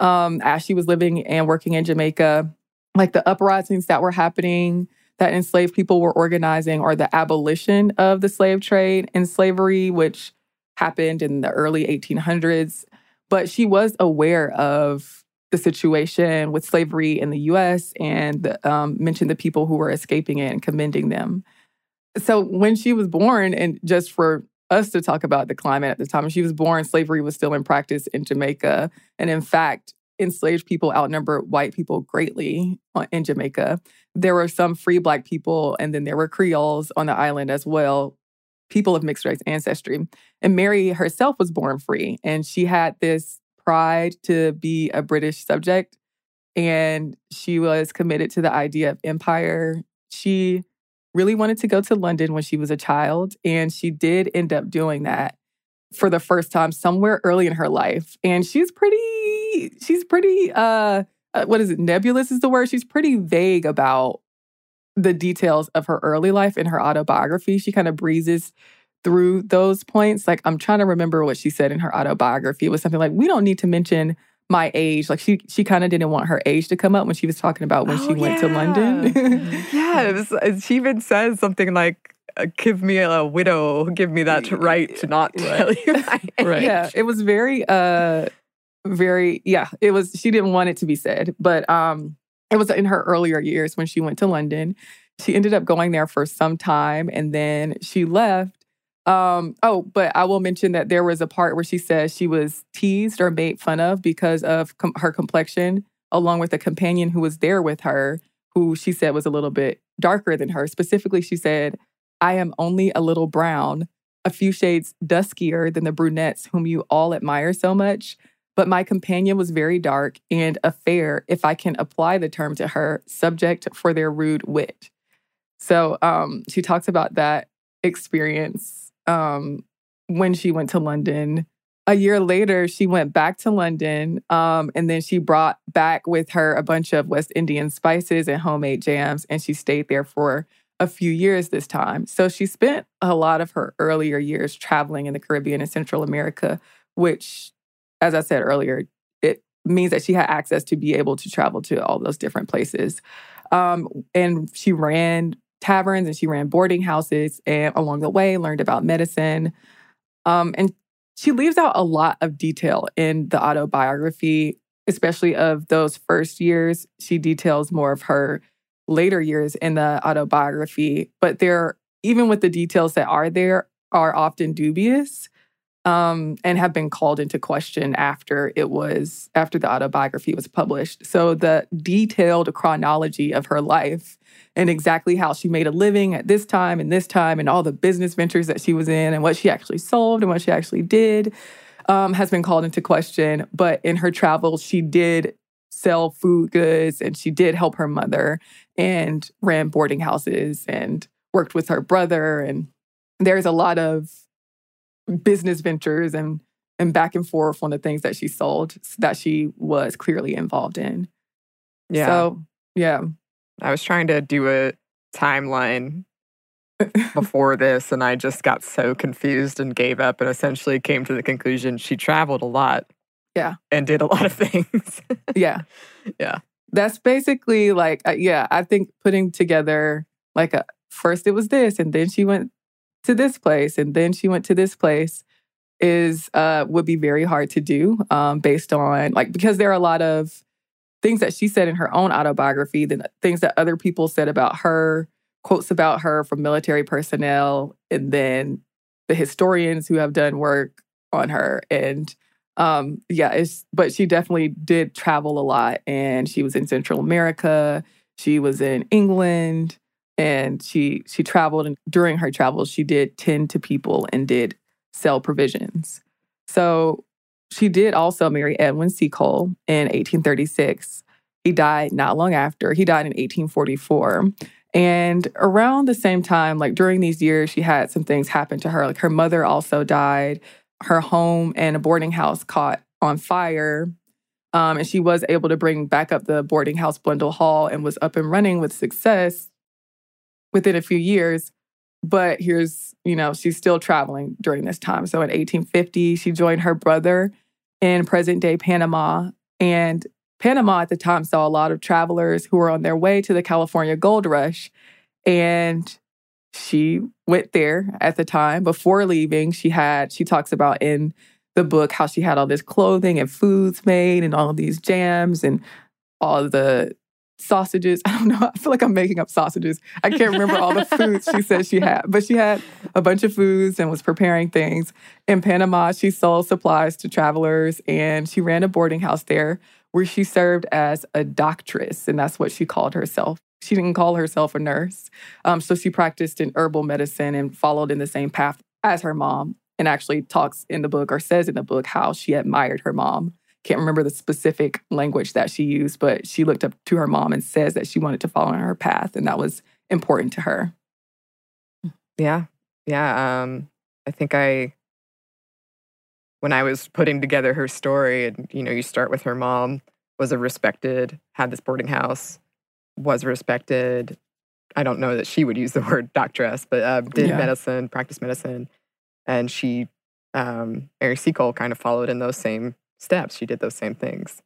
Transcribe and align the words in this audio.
um, 0.00 0.40
as 0.42 0.64
she 0.64 0.74
was 0.74 0.88
living 0.88 1.24
and 1.24 1.46
working 1.46 1.74
in 1.74 1.84
Jamaica, 1.84 2.52
like 2.96 3.12
the 3.12 3.26
uprisings 3.26 3.86
that 3.86 4.02
were 4.02 4.10
happening 4.10 4.88
that 5.18 5.32
enslaved 5.32 5.72
people 5.72 6.00
were 6.00 6.12
organizing, 6.12 6.80
or 6.80 6.96
the 6.96 7.14
abolition 7.14 7.92
of 7.96 8.20
the 8.20 8.28
slave 8.28 8.60
trade 8.60 9.08
and 9.14 9.28
slavery, 9.28 9.88
which 9.88 10.32
happened 10.76 11.22
in 11.22 11.42
the 11.42 11.50
early 11.50 11.86
1800s. 11.86 12.84
But 13.30 13.48
she 13.48 13.64
was 13.64 13.96
aware 14.00 14.50
of 14.50 15.24
the 15.52 15.58
situation 15.58 16.50
with 16.50 16.66
slavery 16.66 17.18
in 17.18 17.30
the 17.30 17.38
US 17.38 17.92
and 18.00 18.58
um, 18.66 18.96
mentioned 18.98 19.30
the 19.30 19.36
people 19.36 19.66
who 19.66 19.76
were 19.76 19.92
escaping 19.92 20.38
it 20.38 20.50
and 20.50 20.60
commending 20.60 21.08
them. 21.08 21.44
So 22.18 22.40
when 22.40 22.74
she 22.74 22.92
was 22.92 23.06
born, 23.06 23.54
and 23.54 23.78
just 23.84 24.10
for 24.10 24.44
us 24.70 24.90
to 24.90 25.00
talk 25.00 25.24
about 25.24 25.48
the 25.48 25.54
climate 25.54 25.90
at 25.90 25.98
the 25.98 26.06
time, 26.06 26.28
she 26.28 26.42
was 26.42 26.52
born, 26.52 26.84
slavery 26.84 27.20
was 27.20 27.34
still 27.34 27.54
in 27.54 27.64
practice 27.64 28.06
in 28.08 28.24
Jamaica. 28.24 28.90
And 29.18 29.30
in 29.30 29.40
fact, 29.40 29.94
enslaved 30.18 30.66
people 30.66 30.92
outnumber 30.92 31.40
white 31.40 31.74
people 31.74 32.00
greatly 32.00 32.78
uh, 32.94 33.06
in 33.12 33.24
Jamaica. 33.24 33.80
There 34.14 34.34
were 34.34 34.48
some 34.48 34.74
free 34.74 34.98
Black 34.98 35.24
people, 35.24 35.76
and 35.78 35.94
then 35.94 36.04
there 36.04 36.16
were 36.16 36.28
Creoles 36.28 36.90
on 36.96 37.06
the 37.06 37.12
island 37.12 37.50
as 37.50 37.66
well, 37.66 38.16
people 38.70 38.96
of 38.96 39.02
mixed 39.02 39.24
race 39.24 39.40
ancestry. 39.46 40.06
And 40.42 40.56
Mary 40.56 40.90
herself 40.90 41.36
was 41.38 41.50
born 41.50 41.78
free, 41.78 42.18
and 42.24 42.44
she 42.44 42.64
had 42.64 42.96
this 43.00 43.40
pride 43.62 44.14
to 44.24 44.52
be 44.52 44.90
a 44.90 45.02
British 45.02 45.44
subject. 45.44 45.96
And 46.54 47.16
she 47.30 47.58
was 47.58 47.92
committed 47.92 48.30
to 48.32 48.40
the 48.40 48.52
idea 48.52 48.90
of 48.90 48.98
empire. 49.04 49.82
She 50.10 50.62
really 51.16 51.34
wanted 51.34 51.58
to 51.58 51.66
go 51.66 51.80
to 51.80 51.94
London 51.94 52.32
when 52.32 52.42
she 52.42 52.56
was 52.56 52.70
a 52.70 52.76
child, 52.76 53.34
and 53.44 53.72
she 53.72 53.90
did 53.90 54.30
end 54.34 54.52
up 54.52 54.70
doing 54.70 55.02
that 55.04 55.36
for 55.94 56.10
the 56.10 56.20
first 56.20 56.52
time 56.52 56.72
somewhere 56.72 57.20
early 57.24 57.46
in 57.46 57.54
her 57.54 57.68
life. 57.68 58.16
And 58.22 58.44
she's 58.44 58.70
pretty, 58.70 59.76
she's 59.82 60.04
pretty, 60.04 60.52
uh, 60.52 61.04
uh, 61.34 61.44
what 61.46 61.60
is 61.60 61.70
it? 61.70 61.78
Nebulous 61.78 62.30
is 62.30 62.40
the 62.40 62.48
word. 62.48 62.68
She's 62.68 62.84
pretty 62.84 63.16
vague 63.16 63.66
about 63.66 64.20
the 64.96 65.12
details 65.12 65.68
of 65.68 65.86
her 65.86 66.00
early 66.02 66.30
life 66.30 66.56
in 66.56 66.66
her 66.66 66.82
autobiography. 66.82 67.58
She 67.58 67.72
kind 67.72 67.88
of 67.88 67.96
breezes 67.96 68.52
through 69.04 69.42
those 69.42 69.84
points. 69.84 70.26
Like 70.26 70.40
I'm 70.44 70.58
trying 70.58 70.80
to 70.80 70.86
remember 70.86 71.24
what 71.24 71.36
she 71.36 71.50
said 71.50 71.70
in 71.70 71.78
her 71.80 71.94
autobiography. 71.94 72.66
It 72.66 72.70
was 72.70 72.82
something 72.82 72.98
like, 72.98 73.12
"We 73.12 73.26
don't 73.26 73.44
need 73.44 73.58
to 73.60 73.66
mention 73.66 74.16
my 74.48 74.70
age." 74.74 75.08
Like 75.10 75.20
she 75.20 75.40
she 75.48 75.64
kind 75.64 75.84
of 75.84 75.90
didn't 75.90 76.10
want 76.10 76.26
her 76.26 76.40
age 76.46 76.68
to 76.68 76.76
come 76.76 76.94
up 76.94 77.06
when 77.06 77.14
she 77.14 77.26
was 77.26 77.38
talking 77.38 77.64
about 77.64 77.86
when 77.86 77.98
oh, 77.98 78.06
she 78.06 78.14
went 78.14 78.40
to 78.40 78.48
London. 78.48 79.12
yeah, 79.72 80.12
was, 80.12 80.64
she 80.64 80.76
even 80.76 81.00
says 81.00 81.38
something 81.38 81.74
like. 81.74 82.12
Uh, 82.38 82.44
give 82.58 82.82
me 82.82 82.98
a 82.98 83.24
widow, 83.24 83.86
give 83.86 84.10
me 84.10 84.22
that 84.22 84.50
right 84.52 84.94
to 84.94 85.06
not 85.06 85.32
tell 85.38 85.72
you 85.72 85.92
my 85.94 86.20
age. 86.38 86.46
Right. 86.46 86.62
Yeah, 86.62 86.90
it 86.94 87.04
was 87.04 87.22
very, 87.22 87.66
uh, 87.66 88.26
very, 88.86 89.40
yeah, 89.46 89.68
it 89.80 89.92
was, 89.92 90.12
she 90.14 90.30
didn't 90.30 90.52
want 90.52 90.68
it 90.68 90.76
to 90.78 90.86
be 90.86 90.96
said, 90.96 91.34
but 91.40 91.66
um, 91.70 92.14
it 92.50 92.56
was 92.56 92.70
in 92.70 92.84
her 92.84 93.02
earlier 93.02 93.40
years 93.40 93.76
when 93.76 93.86
she 93.86 94.00
went 94.00 94.18
to 94.18 94.26
London. 94.26 94.76
She 95.20 95.34
ended 95.34 95.54
up 95.54 95.64
going 95.64 95.92
there 95.92 96.06
for 96.06 96.26
some 96.26 96.56
time 96.56 97.08
and 97.12 97.32
then 97.32 97.76
she 97.80 98.04
left 98.04 98.55
um, 99.06 99.54
oh, 99.62 99.82
but 99.82 100.14
I 100.16 100.24
will 100.24 100.40
mention 100.40 100.72
that 100.72 100.88
there 100.88 101.04
was 101.04 101.20
a 101.20 101.28
part 101.28 101.54
where 101.54 101.64
she 101.64 101.78
says 101.78 102.14
she 102.14 102.26
was 102.26 102.64
teased 102.74 103.20
or 103.20 103.30
made 103.30 103.60
fun 103.60 103.78
of 103.78 104.02
because 104.02 104.42
of 104.42 104.76
com- 104.78 104.92
her 104.96 105.12
complexion, 105.12 105.84
along 106.10 106.40
with 106.40 106.52
a 106.52 106.58
companion 106.58 107.10
who 107.10 107.20
was 107.20 107.38
there 107.38 107.62
with 107.62 107.82
her, 107.82 108.20
who 108.54 108.74
she 108.74 108.90
said 108.90 109.14
was 109.14 109.24
a 109.24 109.30
little 109.30 109.50
bit 109.50 109.80
darker 110.00 110.36
than 110.36 110.48
her. 110.48 110.66
Specifically, 110.66 111.22
she 111.22 111.36
said, 111.36 111.78
I 112.20 112.34
am 112.34 112.52
only 112.58 112.90
a 112.94 113.00
little 113.00 113.28
brown, 113.28 113.86
a 114.24 114.30
few 114.30 114.50
shades 114.50 114.94
duskier 115.04 115.72
than 115.72 115.84
the 115.84 115.92
brunettes 115.92 116.46
whom 116.46 116.66
you 116.66 116.80
all 116.90 117.14
admire 117.14 117.52
so 117.52 117.74
much. 117.74 118.16
But 118.56 118.66
my 118.66 118.82
companion 118.82 119.36
was 119.36 119.50
very 119.50 119.78
dark 119.78 120.18
and 120.30 120.58
a 120.64 120.72
fair, 120.72 121.24
if 121.28 121.44
I 121.44 121.54
can 121.54 121.76
apply 121.78 122.18
the 122.18 122.30
term 122.30 122.54
to 122.56 122.68
her, 122.68 123.02
subject 123.06 123.68
for 123.74 123.92
their 123.92 124.10
rude 124.10 124.48
wit. 124.48 124.90
So 125.60 125.98
um, 126.02 126.42
she 126.48 126.62
talks 126.62 126.88
about 126.88 127.14
that 127.14 127.48
experience 127.82 128.85
um, 129.06 129.64
when 130.06 130.34
she 130.34 130.50
went 130.50 130.70
to 130.70 130.78
London. 130.78 131.46
A 131.88 131.94
year 131.94 132.18
later, 132.18 132.66
she 132.66 132.86
went 132.86 133.12
back 133.12 133.38
to 133.38 133.50
London 133.50 134.20
um, 134.28 134.72
and 134.74 134.90
then 134.90 135.00
she 135.00 135.18
brought 135.18 135.58
back 135.68 136.06
with 136.06 136.30
her 136.30 136.54
a 136.54 136.62
bunch 136.62 136.92
of 136.92 137.06
West 137.06 137.32
Indian 137.36 137.70
spices 137.70 138.26
and 138.26 138.40
homemade 138.40 138.82
jams. 138.82 139.24
And 139.26 139.40
she 139.40 139.54
stayed 139.54 139.88
there 139.88 140.02
for 140.02 140.48
a 140.80 140.86
few 140.86 141.10
years 141.10 141.48
this 141.48 141.66
time. 141.66 142.06
So 142.06 142.28
she 142.28 142.44
spent 142.46 142.86
a 143.00 143.14
lot 143.14 143.40
of 143.40 143.52
her 143.52 143.74
earlier 143.78 144.18
years 144.18 144.54
traveling 144.54 145.06
in 145.06 145.12
the 145.12 145.20
Caribbean 145.20 145.60
and 145.60 145.70
Central 145.70 146.02
America, 146.02 146.60
which, 146.96 147.52
as 148.00 148.14
I 148.14 148.20
said 148.20 148.42
earlier, 148.42 148.82
it 149.22 149.42
means 149.64 149.90
that 149.90 150.02
she 150.02 150.12
had 150.12 150.28
access 150.28 150.64
to 150.64 150.76
be 150.76 150.94
able 150.94 151.16
to 151.16 151.30
travel 151.30 151.62
to 151.62 151.84
all 151.84 151.98
those 151.98 152.18
different 152.18 152.48
places. 152.48 153.00
Um, 153.52 153.88
and 154.12 154.50
she 154.54 154.72
ran 154.72 155.36
taverns 155.60 156.06
and 156.06 156.16
she 156.16 156.26
ran 156.26 156.48
boarding 156.48 156.82
houses 156.82 157.40
and 157.46 157.74
along 157.76 158.00
the 158.00 158.10
way 158.10 158.38
learned 158.38 158.60
about 158.60 158.84
medicine. 158.84 159.52
Um, 160.24 160.54
and 160.58 160.72
she 161.16 161.32
leaves 161.32 161.56
out 161.56 161.72
a 161.76 161.84
lot 161.84 162.18
of 162.20 162.36
detail 162.36 162.88
in 162.96 163.28
the 163.28 163.42
autobiography, 163.42 164.58
especially 164.86 165.34
of 165.34 165.68
those 165.68 165.96
first 165.96 166.40
years. 166.40 166.86
She 167.00 167.18
details 167.18 167.72
more 167.72 167.92
of 167.92 168.02
her 168.02 168.42
later 168.88 169.20
years 169.20 169.54
in 169.56 169.74
the 169.74 170.00
autobiography, 170.06 171.10
but 171.20 171.38
there, 171.38 171.76
even 172.02 172.28
with 172.28 172.40
the 172.40 172.50
details 172.50 172.94
that 172.94 173.08
are 173.08 173.30
there, 173.30 173.68
are 173.92 174.14
often 174.14 174.52
dubious 174.52 175.28
um, 175.86 176.36
and 176.42 176.58
have 176.58 176.72
been 176.72 176.90
called 176.90 177.20
into 177.20 177.38
question 177.38 177.94
after 177.94 178.52
it 178.56 178.70
was 178.70 179.30
after 179.36 179.56
the 179.56 179.72
autobiography 179.72 180.34
was 180.34 180.48
published. 180.48 181.06
So 181.06 181.34
the 181.34 181.66
detailed 181.76 182.52
chronology 182.54 183.32
of 183.32 183.46
her 183.46 183.60
life 183.60 184.18
and 184.56 184.68
exactly 184.68 185.14
how 185.14 185.32
she 185.32 185.48
made 185.48 185.68
a 185.68 185.70
living 185.70 186.12
at 186.14 186.26
this 186.26 186.44
time 186.44 186.80
and 186.80 186.90
this 186.92 187.06
time 187.06 187.38
and 187.38 187.48
all 187.48 187.62
the 187.62 187.72
business 187.72 188.14
ventures 188.14 188.48
that 188.48 188.60
she 188.60 188.72
was 188.72 188.88
in 188.88 189.14
and 189.14 189.22
what 189.22 189.36
she 189.36 189.48
actually 189.48 189.78
sold 189.78 190.22
and 190.22 190.30
what 190.30 190.42
she 190.42 190.50
actually 190.50 190.82
did 190.82 191.32
um, 191.88 192.12
has 192.14 192.30
been 192.30 192.42
called 192.42 192.64
into 192.64 192.80
question. 192.80 193.46
But 193.54 193.80
in 193.84 193.96
her 193.96 194.10
travels, 194.10 194.62
she 194.62 194.82
did 194.82 195.36
sell 195.70 196.10
food 196.10 196.50
goods 196.50 197.00
and 197.00 197.16
she 197.16 197.30
did 197.30 197.54
help 197.54 197.76
her 197.76 197.86
mother 197.86 198.40
and 198.76 199.30
ran 199.40 199.68
boarding 199.68 200.00
houses 200.00 200.64
and 200.66 201.06
worked 201.32 201.54
with 201.54 201.68
her 201.68 201.80
brother. 201.80 202.40
And 202.40 202.66
there's 203.20 203.46
a 203.46 203.52
lot 203.52 203.78
of 203.78 204.25
business 205.22 205.60
ventures 205.60 206.14
and 206.14 206.40
and 206.78 206.92
back 206.92 207.14
and 207.14 207.26
forth 207.26 207.62
on 207.62 207.70
the 207.70 207.78
things 207.78 208.02
that 208.02 208.16
she 208.16 208.28
sold 208.28 208.76
that 208.98 209.16
she 209.16 209.48
was 209.56 209.96
clearly 209.96 210.34
involved 210.34 210.76
in. 210.76 211.08
Yeah. 211.88 212.06
So 212.06 212.42
yeah. 212.74 213.00
I 213.62 213.70
was 213.70 213.82
trying 213.82 214.08
to 214.08 214.20
do 214.20 214.48
a 214.48 214.72
timeline 215.14 216.04
before 217.14 217.56
this 217.56 217.92
and 217.92 218.04
I 218.04 218.16
just 218.16 218.42
got 218.42 218.62
so 218.62 218.94
confused 218.94 219.58
and 219.58 219.74
gave 219.74 220.00
up 220.00 220.20
and 220.20 220.28
essentially 220.28 220.78
came 220.78 221.06
to 221.06 221.14
the 221.14 221.22
conclusion 221.22 221.78
she 221.78 221.96
traveled 221.96 222.42
a 222.42 222.46
lot. 222.46 222.90
Yeah. 223.34 223.54
And 223.70 223.86
did 223.86 224.02
a 224.02 224.06
lot 224.06 224.26
of 224.26 224.32
things. 224.34 225.00
yeah. 225.34 225.62
Yeah. 226.20 226.40
That's 226.72 226.98
basically 226.98 227.72
like, 227.72 228.02
uh, 228.06 228.12
yeah, 228.12 228.46
I 228.50 228.64
think 228.64 228.90
putting 229.02 229.30
together 229.30 230.06
like 230.34 230.52
a 230.52 230.66
first 230.90 231.26
it 231.26 231.32
was 231.32 231.48
this, 231.48 231.78
and 231.78 231.92
then 231.92 232.08
she 232.08 232.24
went 232.24 232.50
to 233.06 233.14
this 233.14 233.38
place, 233.38 233.78
and 233.78 233.94
then 233.94 234.12
she 234.12 234.28
went 234.28 234.44
to 234.46 234.54
this 234.54 234.74
place 234.76 235.24
is 235.80 236.30
uh 236.32 236.64
would 236.68 236.86
be 236.86 236.96
very 236.96 237.24
hard 237.24 237.50
to 237.50 237.60
do 237.60 237.98
um 238.10 238.40
based 238.40 238.72
on 238.72 239.12
like 239.12 239.30
because 239.30 239.58
there 239.58 239.68
are 239.68 239.74
a 239.74 239.78
lot 239.78 240.00
of 240.00 240.42
things 241.02 241.20
that 241.20 241.34
she 241.34 241.48
said 241.48 241.68
in 241.68 241.76
her 241.76 241.92
own 241.94 242.10
autobiography 242.10 242.84
then 242.86 243.02
things 243.20 243.40
that 243.40 243.52
other 243.56 243.76
people 243.76 244.08
said 244.08 244.28
about 244.28 244.56
her 244.56 245.08
quotes 245.44 245.70
about 245.70 246.00
her 246.00 246.24
from 246.24 246.40
military 246.40 246.82
personnel 246.82 247.76
and 247.90 248.10
then 248.10 248.60
the 249.08 249.14
historians 249.14 249.86
who 249.86 249.96
have 249.96 250.12
done 250.12 250.38
work 250.38 250.82
on 251.12 251.28
her 251.28 251.62
and 251.70 252.16
um 252.56 252.98
yeah 253.10 253.32
it's 253.32 253.66
but 253.72 253.92
she 253.92 254.06
definitely 254.06 254.48
did 254.48 254.94
travel 254.94 255.38
a 255.38 255.42
lot 255.42 255.82
and 255.86 256.28
she 256.28 256.42
was 256.42 256.56
in 256.56 256.66
central 256.66 257.00
america 257.00 257.84
she 258.16 258.38
was 258.38 258.62
in 258.62 258.82
england 258.90 259.76
and 260.18 260.62
she 260.62 261.02
she 261.06 261.22
traveled 261.22 261.66
and 261.66 261.76
during 261.88 262.18
her 262.18 262.30
travels 262.30 262.70
she 262.70 262.84
did 262.84 263.16
tend 263.18 263.50
to 263.50 263.60
people 263.60 264.06
and 264.12 264.28
did 264.28 264.56
sell 264.92 265.20
provisions. 265.20 266.02
So 266.48 267.04
she 267.52 267.68
did 267.68 267.94
also 267.94 268.28
marry 268.28 268.58
edwin 268.58 268.90
seacole 268.90 269.54
in 269.66 269.84
1836 269.84 271.02
he 271.44 271.52
died 271.52 271.92
not 271.92 272.16
long 272.16 272.34
after 272.34 272.72
he 272.72 272.84
died 272.84 273.06
in 273.06 273.10
1844 273.10 274.32
and 274.76 275.28
around 275.36 275.88
the 275.88 275.94
same 275.94 276.22
time 276.22 276.58
like 276.58 276.74
during 276.74 277.00
these 277.00 277.22
years 277.22 277.48
she 277.48 277.62
had 277.62 277.90
some 277.90 278.04
things 278.04 278.28
happen 278.28 278.60
to 278.60 278.68
her 278.68 278.86
like 278.86 278.98
her 278.98 279.08
mother 279.08 279.42
also 279.42 279.82
died. 279.84 280.38
Her 280.84 281.00
home 281.00 281.54
and 281.56 281.74
a 281.74 281.78
boarding 281.78 282.12
house 282.12 282.44
caught 282.44 282.82
on 283.00 283.16
fire. 283.16 283.90
Um, 284.52 284.76
and 284.76 284.86
she 284.86 285.00
was 285.00 285.24
able 285.30 285.48
to 285.48 285.56
bring 285.56 285.86
back 285.86 286.12
up 286.12 286.24
the 286.24 286.42
boarding 286.42 286.76
house 286.76 286.98
Blundell 286.98 287.32
Hall 287.32 287.66
and 287.66 287.82
was 287.82 287.96
up 288.02 288.16
and 288.16 288.30
running 288.30 288.60
with 288.60 288.70
success 288.70 289.48
within 290.56 290.74
a 290.74 290.80
few 290.80 290.96
years. 290.96 291.52
But 292.02 292.40
here's, 292.40 292.94
you 293.04 293.14
know, 293.14 293.34
she's 293.34 293.58
still 293.58 293.78
traveling 293.78 294.36
during 294.40 294.64
this 294.64 294.78
time. 294.78 295.06
So 295.06 295.18
in 295.18 295.28
1850, 295.28 296.16
she 296.16 296.32
joined 296.32 296.62
her 296.62 296.74
brother 296.74 297.30
in 297.82 298.06
present 298.06 298.40
day 298.40 298.56
Panama. 298.56 299.30
And 299.60 300.06
Panama 300.38 300.80
at 300.80 300.88
the 300.88 300.96
time 300.96 301.24
saw 301.24 301.46
a 301.46 301.48
lot 301.48 301.72
of 301.72 301.80
travelers 301.80 302.46
who 302.46 302.56
were 302.56 302.70
on 302.70 302.80
their 302.80 302.96
way 302.96 303.20
to 303.20 303.34
the 303.34 303.42
California 303.42 303.96
gold 303.96 304.24
rush. 304.24 304.70
And 305.26 305.98
she 306.54 307.02
went 307.26 307.52
there 307.52 307.94
at 308.00 308.16
the 308.16 308.24
time. 308.24 308.64
Before 308.64 309.04
leaving, 309.04 309.52
she 309.52 309.68
had, 309.68 310.10
she 310.10 310.24
talks 310.24 310.52
about 310.52 310.80
in 310.80 311.12
the 311.54 311.64
book 311.64 311.92
how 311.92 312.06
she 312.06 312.22
had 312.22 312.38
all 312.38 312.46
this 312.46 312.62
clothing 312.62 313.18
and 313.18 313.30
foods 313.30 313.84
made 313.84 314.24
and 314.24 314.34
all 314.34 314.50
of 314.50 314.56
these 314.56 314.80
jams 314.80 315.44
and 315.44 315.60
all 316.20 316.48
the 316.48 316.96
sausages. 317.38 318.02
I 318.06 318.18
don't 318.18 318.28
know. 318.28 318.50
I 318.54 318.58
feel 318.58 318.70
like 318.70 318.82
I'm 318.82 318.94
making 318.94 319.18
up 319.18 319.30
sausages. 319.30 319.80
I 320.02 320.10
can't 320.10 320.32
remember 320.32 320.56
all 320.56 320.74
the 320.74 320.84
foods 320.84 321.28
she 321.32 321.42
said 321.42 321.66
she 321.66 321.80
had, 321.80 322.02
but 322.06 322.24
she 322.24 322.34
had 322.34 322.62
a 322.94 323.02
bunch 323.02 323.22
of 323.22 323.34
foods 323.34 323.78
and 323.78 323.90
was 323.90 324.02
preparing 324.02 324.50
things. 324.50 324.92
In 325.28 325.40
Panama, 325.40 325.92
she 325.92 326.10
sold 326.10 326.46
supplies 326.46 326.96
to 326.98 327.08
travelers 327.08 327.80
and 327.86 328.28
she 328.28 328.40
ran 328.40 328.62
a 328.62 328.68
boarding 328.68 329.00
house 329.00 329.24
there 329.24 329.60
where 329.96 330.04
she 330.04 330.24
served 330.24 330.66
as 330.72 331.06
a 331.14 331.24
doctress, 331.24 332.06
and 332.06 332.18
that's 332.18 332.38
what 332.38 332.52
she 332.52 332.66
called 332.66 332.92
herself. 332.92 333.38
She 333.62 333.74
didn't 333.74 333.94
call 333.94 334.16
herself 334.16 334.54
a 334.54 334.58
nurse. 334.58 335.10
Um, 335.46 335.62
so 335.62 335.74
she 335.74 335.88
practiced 335.88 336.38
in 336.38 336.52
herbal 336.54 336.82
medicine 336.82 337.34
and 337.34 337.56
followed 337.56 337.90
in 337.90 337.98
the 337.98 338.06
same 338.06 338.28
path 338.28 338.60
as 338.84 339.00
her 339.00 339.14
mom, 339.14 339.56
and 339.78 339.88
actually 339.88 340.20
talks 340.20 340.66
in 340.68 340.82
the 340.82 340.88
book 340.90 341.10
or 341.10 341.18
says 341.18 341.48
in 341.48 341.54
the 341.54 341.62
book 341.62 341.86
how 341.86 342.12
she 342.12 342.34
admired 342.34 342.80
her 342.80 342.92
mom. 342.92 343.32
Can't 343.66 343.80
remember 343.80 344.04
the 344.04 344.10
specific 344.10 344.80
language 344.92 345.32
that 345.32 345.50
she 345.50 345.64
used, 345.64 345.98
but 345.98 346.24
she 346.24 346.44
looked 346.44 346.62
up 346.62 346.76
to 346.84 346.96
her 346.98 347.08
mom 347.08 347.32
and 347.32 347.42
says 347.42 347.74
that 347.74 347.88
she 347.88 347.98
wanted 347.98 348.20
to 348.20 348.28
follow 348.28 348.52
in 348.52 348.60
her 348.60 348.76
path, 348.76 349.16
and 349.16 349.26
that 349.26 349.38
was 349.38 349.60
important 349.90 350.32
to 350.34 350.42
her. 350.42 350.72
Yeah. 352.16 352.44
Yeah. 352.86 353.42
Um, 353.42 353.68
I 354.06 354.12
think 354.12 354.34
I, 354.34 354.74
when 356.38 356.52
I 356.52 356.62
was 356.62 356.86
putting 356.86 357.20
together 357.20 357.54
her 357.54 357.66
story, 357.66 358.26
and 358.26 358.48
you 358.52 358.62
know, 358.62 358.70
you 358.70 358.82
start 358.82 359.10
with 359.10 359.22
her 359.22 359.34
mom 359.34 359.82
was 360.16 360.30
a 360.30 360.38
respected, 360.38 361.18
had 361.32 361.50
this 361.50 361.58
boarding 361.58 361.88
house, 361.88 362.38
was 362.96 363.24
respected. 363.24 364.16
I 364.76 364.84
don't 364.84 365.00
know 365.00 365.16
that 365.16 365.26
she 365.26 365.42
would 365.42 365.58
use 365.58 365.72
the 365.72 365.80
word 365.90 366.12
doctress, 366.12 366.64
but 366.70 366.84
uh, 366.84 367.00
did 367.00 367.30
Yeah. 367.30 367.36
medicine, 367.36 367.88
practiced 367.88 368.22
medicine, 368.22 368.68
and 369.26 369.50
she, 369.50 369.88
um, 370.34 370.88
Mary 371.00 371.16
Seacole, 371.16 371.52
kind 371.52 371.72
of 371.72 371.78
followed 371.78 372.08
in 372.08 372.20
those 372.20 372.36
same 372.36 372.76
steps. 372.98 373.36
She 373.36 373.46
did 373.46 373.60
those 373.60 373.74
same 373.74 373.94
things. 373.94 374.42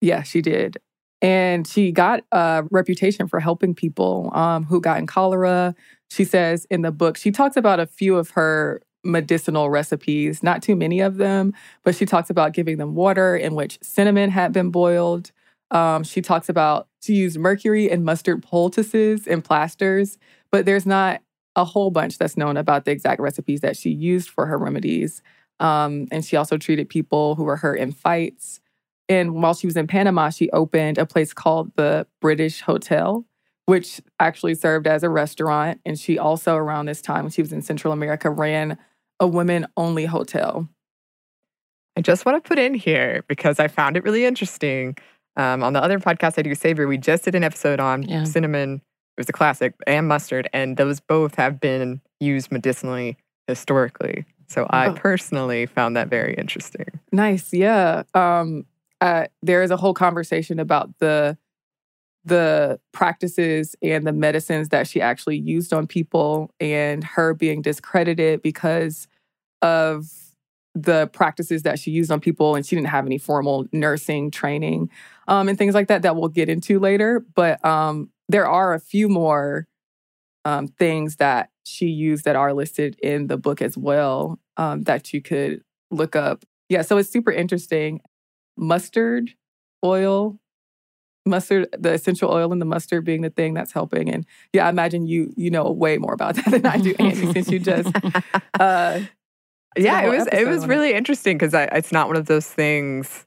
Yeah, 0.00 0.22
she 0.22 0.40
did. 0.42 0.78
And 1.20 1.66
she 1.66 1.92
got 1.92 2.24
a 2.32 2.64
reputation 2.70 3.28
for 3.28 3.38
helping 3.38 3.74
people 3.74 4.30
um, 4.34 4.64
who 4.64 4.80
got 4.80 4.98
in 4.98 5.06
cholera. 5.06 5.74
She 6.10 6.24
says 6.24 6.66
in 6.70 6.82
the 6.82 6.90
book, 6.90 7.16
she 7.16 7.30
talks 7.30 7.56
about 7.56 7.78
a 7.78 7.86
few 7.86 8.16
of 8.16 8.30
her 8.30 8.82
medicinal 9.04 9.70
recipes, 9.70 10.42
not 10.42 10.62
too 10.62 10.76
many 10.76 11.00
of 11.00 11.16
them, 11.16 11.52
but 11.84 11.94
she 11.94 12.06
talks 12.06 12.30
about 12.30 12.52
giving 12.52 12.78
them 12.78 12.94
water 12.94 13.36
in 13.36 13.54
which 13.54 13.78
cinnamon 13.82 14.30
had 14.30 14.52
been 14.52 14.70
boiled. 14.70 15.30
Um, 15.70 16.04
she 16.04 16.20
talks 16.20 16.48
about 16.48 16.88
she 17.02 17.14
used 17.14 17.38
mercury 17.38 17.90
and 17.90 18.04
mustard 18.04 18.42
poultices 18.42 19.26
and 19.26 19.42
plasters, 19.44 20.18
but 20.50 20.66
there's 20.66 20.86
not 20.86 21.20
a 21.56 21.64
whole 21.64 21.90
bunch 21.90 22.18
that's 22.18 22.36
known 22.36 22.56
about 22.56 22.84
the 22.84 22.90
exact 22.90 23.20
recipes 23.20 23.60
that 23.60 23.76
she 23.76 23.90
used 23.90 24.28
for 24.28 24.46
her 24.46 24.58
remedies. 24.58 25.22
Um, 25.62 26.08
and 26.10 26.24
she 26.24 26.36
also 26.36 26.58
treated 26.58 26.88
people 26.88 27.36
who 27.36 27.44
were 27.44 27.56
hurt 27.56 27.76
in 27.76 27.92
fights. 27.92 28.60
And 29.08 29.34
while 29.42 29.54
she 29.54 29.66
was 29.66 29.76
in 29.76 29.86
Panama, 29.86 30.30
she 30.30 30.50
opened 30.50 30.98
a 30.98 31.06
place 31.06 31.32
called 31.32 31.70
the 31.76 32.06
British 32.20 32.62
Hotel, 32.62 33.24
which 33.66 34.00
actually 34.18 34.54
served 34.56 34.86
as 34.86 35.02
a 35.02 35.08
restaurant. 35.08 35.80
And 35.86 35.98
she 35.98 36.18
also, 36.18 36.56
around 36.56 36.86
this 36.86 37.00
time, 37.00 37.24
when 37.24 37.30
she 37.30 37.42
was 37.42 37.52
in 37.52 37.62
Central 37.62 37.92
America, 37.92 38.28
ran 38.28 38.76
a 39.20 39.26
women 39.26 39.66
only 39.76 40.04
hotel. 40.04 40.68
I 41.96 42.00
just 42.00 42.24
want 42.24 42.42
to 42.42 42.48
put 42.48 42.58
in 42.58 42.74
here 42.74 43.22
because 43.28 43.60
I 43.60 43.68
found 43.68 43.96
it 43.96 44.02
really 44.04 44.24
interesting. 44.24 44.96
Um, 45.36 45.62
on 45.62 45.74
the 45.74 45.82
other 45.82 45.98
podcast 45.98 46.38
I 46.38 46.42
do, 46.42 46.54
Savor, 46.54 46.88
we 46.88 46.98
just 46.98 47.24
did 47.24 47.34
an 47.34 47.44
episode 47.44 47.80
on 47.80 48.02
Yeah. 48.02 48.24
cinnamon. 48.24 48.82
It 49.16 49.20
was 49.20 49.28
a 49.28 49.32
classic, 49.32 49.74
and 49.86 50.08
mustard, 50.08 50.48
and 50.54 50.76
those 50.76 50.98
both 51.00 51.34
have 51.34 51.60
been 51.60 52.00
used 52.18 52.50
medicinally 52.50 53.18
historically. 53.46 54.24
So 54.52 54.66
I 54.68 54.88
Oh. 54.88 54.92
personally 54.92 55.64
found 55.64 55.96
that 55.96 56.08
very 56.08 56.34
interesting. 56.34 56.84
Nice, 57.10 57.52
yeah. 57.54 58.02
Um, 58.12 58.66
uh, 59.00 59.24
there 59.42 59.62
is 59.62 59.70
a 59.70 59.76
whole 59.76 59.94
conversation 59.94 60.60
about 60.60 60.90
the 60.98 61.38
the 62.24 62.78
practices 62.92 63.74
and 63.82 64.06
the 64.06 64.12
medicines 64.12 64.68
that 64.68 64.86
she 64.86 65.00
actually 65.00 65.38
used 65.38 65.72
on 65.72 65.86
people, 65.88 66.50
and 66.60 67.02
her 67.02 67.34
being 67.34 67.62
discredited 67.62 68.42
because 68.42 69.08
of 69.62 70.06
the 70.74 71.08
practices 71.08 71.62
that 71.64 71.78
she 71.80 71.90
used 71.90 72.12
on 72.12 72.20
people, 72.20 72.54
and 72.54 72.64
she 72.64 72.76
didn't 72.76 72.88
have 72.88 73.06
any 73.06 73.18
formal 73.18 73.66
nursing 73.72 74.30
training, 74.30 74.88
um, 75.28 75.48
and 75.48 75.58
things 75.58 75.74
like 75.74 75.88
that 75.88 76.02
that 76.02 76.14
we'll 76.14 76.28
get 76.28 76.48
into 76.48 76.78
later. 76.78 77.24
But 77.34 77.64
um, 77.64 78.10
there 78.28 78.46
are 78.46 78.72
a 78.74 78.78
few 78.80 79.08
more 79.08 79.66
um, 80.44 80.68
things 80.68 81.16
that 81.16 81.50
she 81.64 81.86
used 81.86 82.24
that 82.24 82.36
are 82.36 82.52
listed 82.52 82.98
in 83.02 83.28
the 83.28 83.36
book 83.36 83.62
as 83.62 83.76
well 83.76 84.38
um, 84.56 84.82
that 84.82 85.12
you 85.12 85.22
could 85.22 85.62
look 85.90 86.16
up. 86.16 86.44
Yeah, 86.68 86.82
so 86.82 86.96
it's 86.96 87.10
super 87.10 87.30
interesting. 87.30 88.00
Mustard 88.56 89.30
oil, 89.84 90.38
mustard, 91.26 91.68
the 91.78 91.92
essential 91.92 92.30
oil 92.30 92.52
in 92.52 92.58
the 92.58 92.64
mustard 92.64 93.04
being 93.04 93.22
the 93.22 93.30
thing 93.30 93.54
that's 93.54 93.72
helping. 93.72 94.10
And 94.10 94.26
yeah, 94.52 94.66
I 94.66 94.70
imagine 94.70 95.06
you 95.06 95.32
you 95.36 95.50
know 95.50 95.70
way 95.70 95.98
more 95.98 96.14
about 96.14 96.36
that 96.36 96.50
than 96.50 96.66
I 96.66 96.78
do, 96.78 96.94
Annie, 96.98 97.32
since 97.32 97.50
you 97.50 97.58
just 97.58 97.90
uh, 98.60 99.00
yeah, 99.76 100.02
it 100.02 100.08
was 100.08 100.28
it 100.32 100.46
was 100.46 100.64
it. 100.64 100.68
really 100.68 100.92
interesting 100.92 101.38
because 101.38 101.54
it's 101.54 101.92
not 101.92 102.08
one 102.08 102.16
of 102.16 102.26
those 102.26 102.46
things. 102.46 103.26